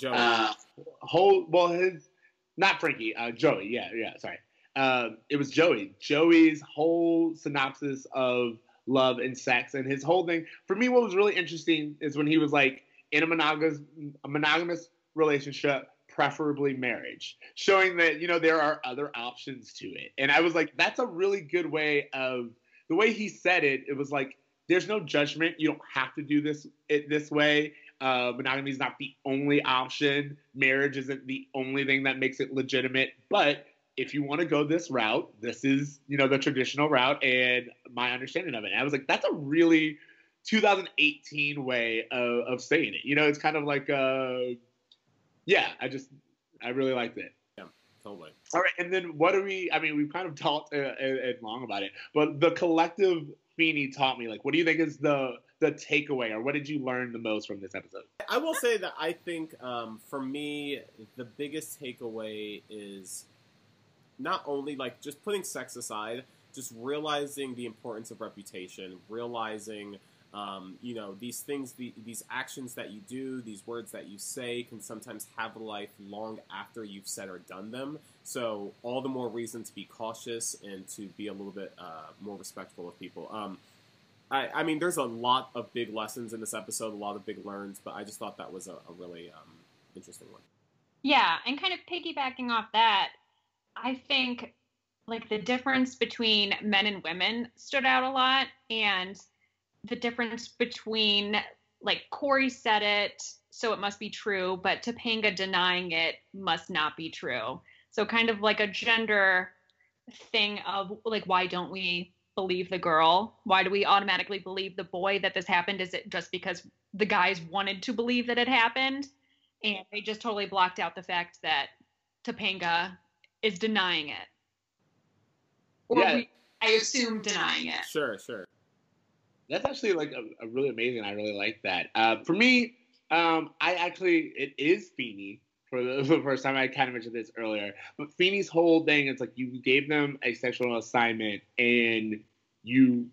[0.05, 0.53] uh,
[1.01, 2.10] whole well his
[2.57, 3.68] not Frankie, uh, Joey.
[3.68, 4.18] Yeah, yeah.
[4.18, 4.38] Sorry,
[4.76, 5.95] uh, it was Joey.
[5.99, 10.45] Joey's whole synopsis of love and sex and his whole thing.
[10.68, 13.80] For me, what was really interesting is when he was like in a monogamous
[14.24, 20.12] a monogamous relationship, preferably marriage, showing that you know there are other options to it.
[20.18, 22.49] And I was like, that's a really good way of
[22.89, 23.81] the way he said it.
[23.87, 24.37] It was like
[24.67, 25.55] there's no judgment.
[25.57, 27.73] You don't have to do this it this way.
[28.01, 30.37] Uh, monogamy is not the only option.
[30.55, 33.09] Marriage isn't the only thing that makes it legitimate.
[33.29, 33.65] But
[33.97, 37.69] if you want to go this route, this is you know the traditional route and
[37.91, 38.71] my understanding of it.
[38.71, 39.97] And I was like, that's a really
[40.45, 43.03] 2018 way of, of saying it.
[43.03, 44.55] You know, it's kind of like, uh,
[45.45, 46.09] yeah, I just
[46.61, 47.33] I really liked it.
[48.10, 48.32] Totally.
[48.53, 49.70] All right, and then what do we?
[49.72, 53.24] I mean, we've kind of talked uh, and, and long about it, but the collective
[53.55, 54.28] Feeney taught me.
[54.28, 57.20] Like, what do you think is the the takeaway, or what did you learn the
[57.20, 58.03] most from this episode?
[58.30, 60.80] I will say that I think um, for me,
[61.18, 63.26] the biggest takeaway is
[64.18, 69.97] not only like just putting sex aside, just realizing the importance of reputation, realizing,
[70.34, 74.19] um, you know, these things, the, these actions that you do, these words that you
[74.19, 77.99] say can sometimes have a life long after you've said or done them.
[78.23, 82.11] So, all the more reason to be cautious and to be a little bit uh,
[82.21, 83.27] more respectful of people.
[83.32, 83.57] Um,
[84.30, 87.25] I, I mean, there's a lot of big lessons in this episode, a lot of
[87.25, 89.49] big learns, but I just thought that was a, a really um,
[89.95, 90.41] interesting one.
[91.01, 93.09] Yeah, and kind of piggybacking off that,
[93.75, 94.53] I think
[95.07, 99.19] like the difference between men and women stood out a lot, and
[99.86, 101.41] the difference between
[101.82, 106.97] like Cory said it, so it must be true, but Topanga denying it must not
[106.97, 107.61] be true.
[107.91, 109.51] So kind of like a gender
[110.32, 113.39] thing of like why don't we believe the girl?
[113.43, 115.82] Why do we automatically believe the boy that this happened?
[115.82, 119.07] Is it just because the guys wanted to believe that it happened?
[119.63, 121.67] And they just totally blocked out the fact that
[122.23, 122.97] Topanga
[123.41, 124.27] is denying it.
[125.89, 126.15] Or Yeah.
[126.15, 126.30] we,
[126.61, 127.84] I assume denying it.
[127.86, 128.45] Sure, sure.
[129.50, 131.04] That's actually like a, a really amazing.
[131.04, 131.88] I really like that.
[131.95, 132.76] Uh, for me,
[133.12, 136.56] um, I actually it is Feeney for the, for the first time.
[136.56, 140.20] I kind of mentioned this earlier, but Feeney's whole thing is like you gave them
[140.24, 142.22] a sexual assignment and
[142.64, 143.08] you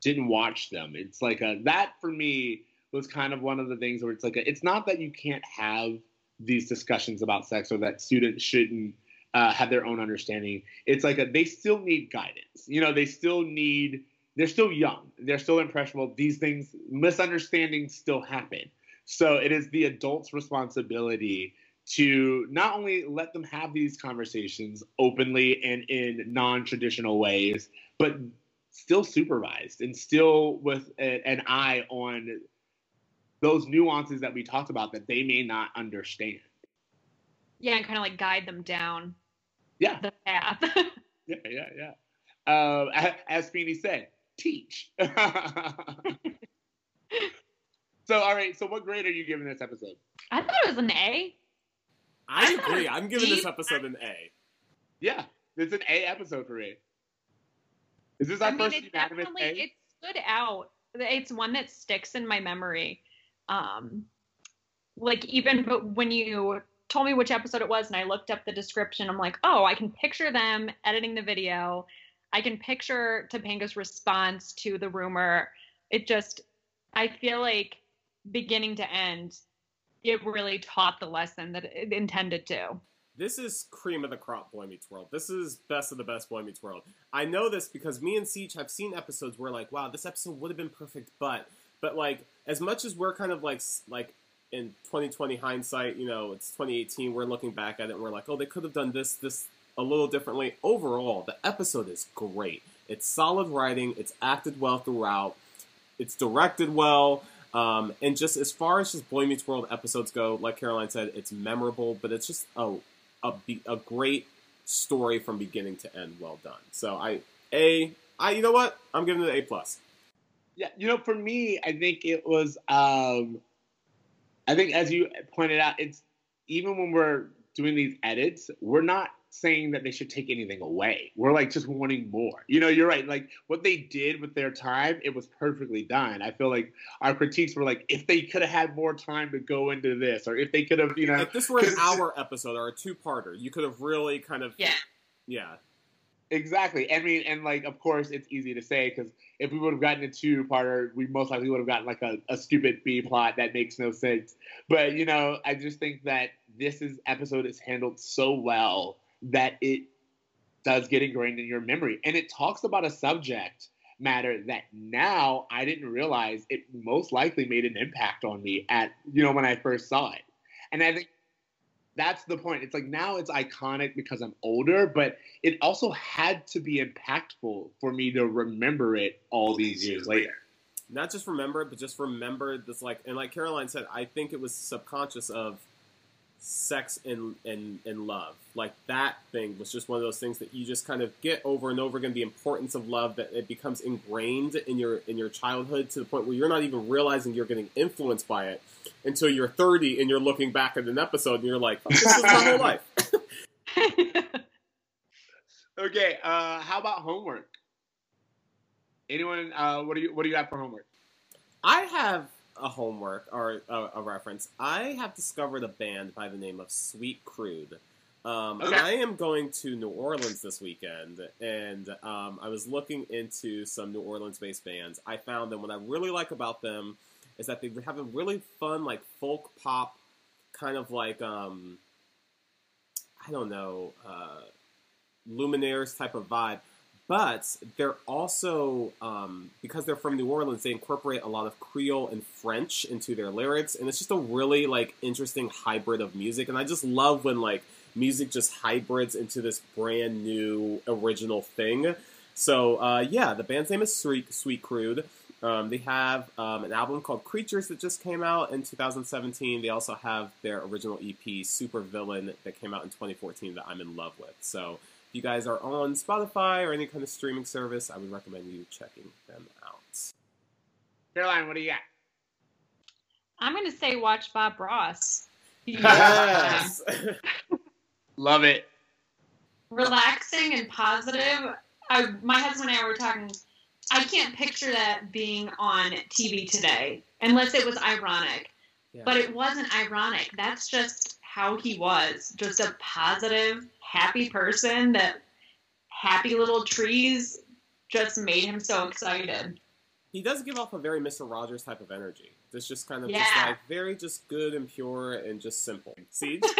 [0.00, 0.92] didn't watch them.
[0.94, 2.62] It's like a that for me
[2.92, 5.10] was kind of one of the things where it's like a, it's not that you
[5.10, 5.92] can't have
[6.40, 8.94] these discussions about sex or that students shouldn't
[9.34, 10.62] uh, have their own understanding.
[10.86, 12.66] It's like a, they still need guidance.
[12.66, 14.04] You know, they still need.
[14.36, 15.10] They're still young.
[15.18, 16.12] They're still impressionable.
[16.16, 18.70] These things, misunderstandings still happen.
[19.06, 21.54] So it is the adult's responsibility
[21.86, 28.16] to not only let them have these conversations openly and in non-traditional ways, but
[28.70, 32.40] still supervised and still with a, an eye on
[33.40, 36.40] those nuances that we talked about that they may not understand.
[37.58, 39.14] Yeah, and kind of like guide them down
[39.78, 40.58] Yeah, the path.
[41.26, 42.52] yeah, yeah, yeah.
[42.52, 44.90] Uh, as Feeney said, teach.
[48.04, 48.56] so, all right.
[48.58, 49.96] So, what grade are you giving this episode?
[50.30, 51.34] I thought it was an A.
[52.28, 52.88] I agree.
[52.88, 54.30] I'm giving this episode an A.
[55.00, 55.24] Yeah,
[55.56, 56.74] it's an A episode for me.
[58.18, 59.58] Is this our I mean, first it unanimous A?
[59.58, 60.70] it stood out.
[60.94, 63.02] It's one that sticks in my memory.
[63.48, 64.06] Um,
[64.96, 68.44] like even but when you told me which episode it was, and I looked up
[68.44, 71.86] the description, I'm like, oh, I can picture them editing the video.
[72.32, 75.48] I can picture Topanga's response to the rumor.
[75.90, 76.40] It just,
[76.94, 77.76] I feel like
[78.30, 79.38] beginning to end,
[80.04, 82.78] it really taught the lesson that it intended to.
[83.18, 85.08] This is cream of the crop Boy Meets World.
[85.10, 86.82] This is best of the best Boy Meets World.
[87.12, 90.38] I know this because me and Ceej have seen episodes where like, wow, this episode
[90.38, 91.48] would have been perfect, but
[91.80, 94.14] but like as much as we're kind of like like
[94.52, 98.28] in 2020 hindsight, you know, it's 2018, we're looking back at it and we're like,
[98.28, 100.56] oh, they could have done this this a little differently.
[100.62, 102.62] Overall, the episode is great.
[102.88, 105.36] It's solid writing, it's acted well throughout,
[105.98, 107.24] it's directed well.
[107.54, 111.12] Um, and just as far as just Boy Meets World episodes go, like Caroline said,
[111.14, 112.76] it's memorable, but it's just a
[113.22, 113.32] a,
[113.66, 114.26] a great
[114.66, 116.16] story from beginning to end.
[116.20, 116.52] Well done.
[116.72, 117.20] So I
[117.52, 119.78] a I you know what I'm giving it an A plus.
[120.54, 122.58] Yeah, you know, for me, I think it was.
[122.68, 123.40] um
[124.48, 126.02] I think, as you pointed out, it's
[126.48, 127.24] even when we're
[127.54, 129.10] doing these edits, we're not
[129.40, 131.12] saying that they should take anything away.
[131.16, 132.44] We're like just wanting more.
[132.48, 133.06] You know, you're right.
[133.06, 136.22] Like what they did with their time, it was perfectly done.
[136.22, 139.38] I feel like our critiques were like, if they could have had more time to
[139.38, 142.18] go into this, or if they could have, you know, If this were an hour
[142.18, 144.70] episode or a two parter, you could have really kind of Yeah.
[145.26, 145.56] yeah.
[146.30, 146.92] Exactly.
[146.92, 149.80] I mean, and like, of course, it's easy to say because if we would have
[149.80, 153.34] gotten a two-parter, we most likely would have gotten like a, a stupid B plot
[153.36, 154.34] that makes no sense.
[154.68, 159.54] But you know, I just think that this is episode is handled so well that
[159.60, 159.84] it
[160.64, 165.46] does get ingrained in your memory, and it talks about a subject matter that now
[165.50, 169.44] I didn't realize it most likely made an impact on me at you know when
[169.44, 170.22] I first saw it,
[170.72, 171.08] and I think
[171.96, 172.62] that's the point.
[172.62, 177.70] It's like now it's iconic because I'm older, but it also had to be impactful
[177.80, 180.34] for me to remember it all these years later.
[180.90, 184.32] Not just remember it, but just remember this like and like Caroline said, I think
[184.32, 185.58] it was subconscious of
[186.46, 188.36] sex and and and love.
[188.54, 191.42] Like that thing was just one of those things that you just kind of get
[191.44, 195.18] over and over again the importance of love that it becomes ingrained in your in
[195.18, 198.62] your childhood to the point where you're not even realizing you're getting influenced by it
[199.04, 202.22] until you're 30 and you're looking back at an episode and you're like, this is
[202.22, 202.80] my whole life.
[205.78, 207.48] Okay, uh, how about homework?
[209.10, 209.52] Anyone?
[209.52, 210.86] Uh, what do you What do you have for homework?
[211.62, 212.30] I have
[212.60, 214.48] a homework or a, a reference.
[214.58, 217.78] I have discovered a band by the name of Sweet Crude.
[218.24, 218.74] Um, Okay.
[218.74, 223.92] I am going to New Orleans this weekend, and um, I was looking into some
[223.92, 224.98] New Orleans-based bands.
[225.06, 225.62] I found them.
[225.62, 226.96] What I really like about them
[227.38, 229.96] is that they have a really fun, like folk pop,
[230.52, 231.78] kind of like um,
[233.26, 234.40] I don't know, uh,
[235.30, 236.60] Lumineers type of vibe.
[237.08, 242.08] But they're also, um, because they're from New Orleans, they incorporate a lot of Creole
[242.08, 246.48] and French into their lyrics, and it's just a really like interesting hybrid of music.
[246.48, 247.62] And I just love when like
[247.94, 251.94] music just hybrids into this brand new original thing.
[252.34, 255.08] So uh, yeah, the band's name is Sweet Sweet Crude.
[255.42, 259.62] Um, they have um, an album called Creatures that just came out in 2017.
[259.62, 263.80] They also have their original EP Super Villain that came out in 2014 that I'm
[263.80, 264.34] in love with.
[264.40, 264.78] So
[265.16, 268.66] you guys are on Spotify or any kind of streaming service, I would recommend you
[268.70, 269.72] checking them out.
[271.14, 271.80] Caroline, what do you got?
[273.38, 275.22] I'm gonna say watch Bob Ross.
[275.68, 276.80] Yes.
[278.16, 278.68] Love it.
[279.70, 281.54] relaxing and positive.
[281.90, 283.30] I, my husband and I were talking.
[283.90, 288.50] I can't picture that being on TV today unless it was ironic.
[288.92, 289.02] Yeah.
[289.04, 290.30] But it wasn't ironic.
[290.36, 292.32] That's just how he was.
[292.36, 295.16] Just a positive, happy person that
[295.88, 297.40] happy little trees
[297.88, 299.60] just made him so excited.
[300.12, 301.28] he does give off a very Mr.
[301.30, 302.36] Rogers type of energy.
[302.52, 305.94] It's just kind of just like very just good and pure and just simple.
[306.10, 306.40] See?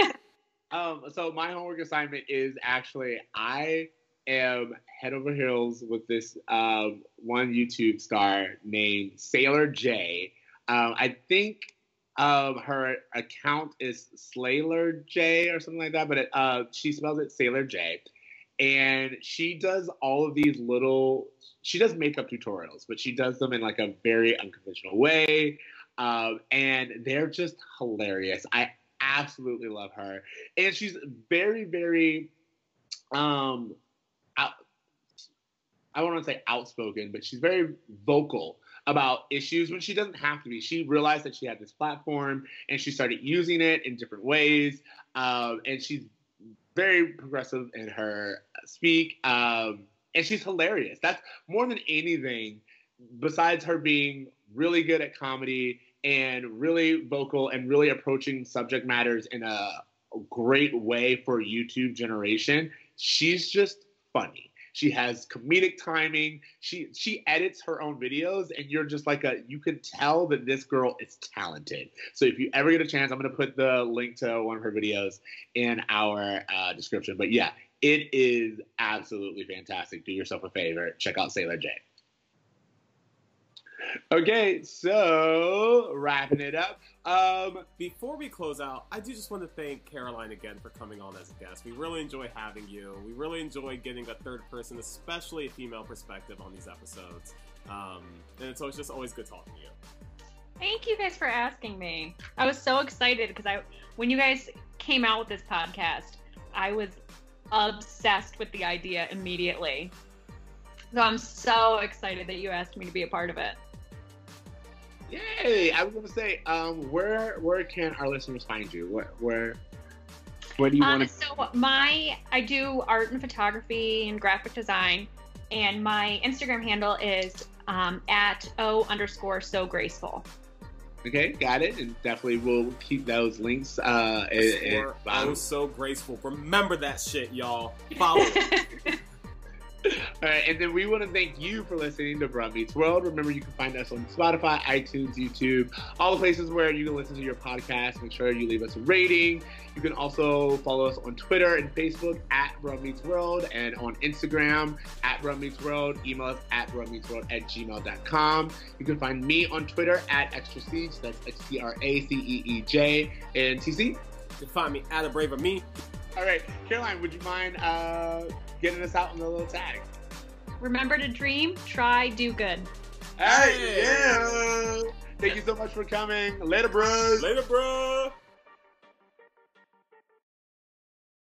[0.73, 3.89] Um, so my homework assignment is actually I
[4.27, 10.33] am head over heels with this um, one YouTube star named Sailor J.
[10.69, 11.76] Um, I think
[12.19, 17.19] um, her account is Slayer J or something like that, but it, uh, she spells
[17.19, 18.03] it Sailor J.
[18.59, 21.29] And she does all of these little.
[21.61, 25.59] She does makeup tutorials, but she does them in like a very unconventional way,
[25.99, 28.47] um, and they're just hilarious.
[28.53, 30.23] I absolutely love her,
[30.57, 30.97] and she's
[31.29, 32.31] very, very
[33.13, 33.75] um,
[34.39, 34.53] out,
[35.95, 37.75] I don't want to say outspoken, but she's very
[38.07, 40.61] vocal about issues when she doesn't have to be.
[40.61, 44.83] She realized that she had this platform and she started using it in different ways.
[45.15, 46.05] Um, and she's
[46.75, 49.17] very progressive in her speak.
[49.25, 49.85] Um,
[50.15, 50.99] and she's hilarious.
[51.03, 52.61] That's more than anything.
[53.19, 59.27] Besides her being really good at comedy and really vocal and really approaching subject matters
[59.27, 59.71] in a
[60.31, 64.51] great way for YouTube generation, she's just funny.
[64.77, 66.43] She has comedic timing.
[66.61, 70.45] She she edits her own videos, and you're just like a you can tell that
[70.45, 71.89] this girl is talented.
[72.13, 74.63] So if you ever get a chance, I'm gonna put the link to one of
[74.63, 75.21] her videos
[75.55, 77.17] in our uh, description.
[77.17, 80.05] But yeah, it is absolutely fantastic.
[80.05, 81.71] Do yourself a favor, check out Sailor J.
[84.13, 86.81] Okay, so wrapping it up.
[87.05, 91.01] Um, Before we close out, I do just want to thank Caroline again for coming
[91.01, 91.65] on as a guest.
[91.65, 93.01] We really enjoy having you.
[93.07, 97.35] We really enjoy getting a third person, especially a female perspective on these episodes.
[97.69, 98.05] Um,
[98.41, 99.69] and so it's just always good talking to you.
[100.59, 102.17] Thank you guys for asking me.
[102.39, 103.61] I was so excited because I,
[103.97, 106.17] when you guys came out with this podcast,
[106.55, 106.91] I was
[107.53, 109.91] obsessed with the idea immediately.
[110.95, 113.55] So I'm so excited that you asked me to be a part of it.
[115.11, 115.71] Yay!
[115.73, 118.89] I was gonna say, um, where where can our listeners find you?
[118.89, 119.55] Where where
[120.57, 121.15] where do you Um, want to?
[121.15, 125.07] so my I do art and photography and graphic design,
[125.53, 130.25] and my Instagram handle is um, at o underscore so graceful.
[131.07, 133.79] Okay, got it, and definitely we'll keep those links.
[133.79, 135.29] Uh, in- in Or, bottom.
[135.31, 136.19] oh, so graceful.
[136.25, 137.75] Remember that shit, y'all.
[137.97, 138.99] Follow it.
[140.23, 143.05] All right, and then we want to thank you for listening to Bruh Meets World.
[143.05, 145.71] Remember, you can find us on Spotify, iTunes, YouTube,
[146.01, 148.03] all the places where you can listen to your podcast.
[148.03, 149.43] Make sure you leave us a rating.
[149.75, 153.95] You can also follow us on Twitter and Facebook at Bruh Meets World and on
[153.97, 155.99] Instagram at Bruh Meets World.
[156.07, 158.51] Email us at bruhmeetsworld at gmail.com.
[158.79, 161.01] You can find me on Twitter at Extra Ceej.
[161.01, 163.13] That's X T R A C E E J.
[163.35, 163.79] And TC?
[163.89, 163.99] You
[164.39, 165.63] can find me at a braver me.
[166.17, 168.25] All right, Caroline, would you mind uh,
[168.61, 169.81] getting us out on the little tag?
[170.61, 172.61] Remember to dream, try, do good.
[173.19, 174.83] Hey, yeah.
[175.19, 176.39] Thank you so much for coming.
[176.41, 177.23] Later, bros.
[177.23, 178.13] Later, bro.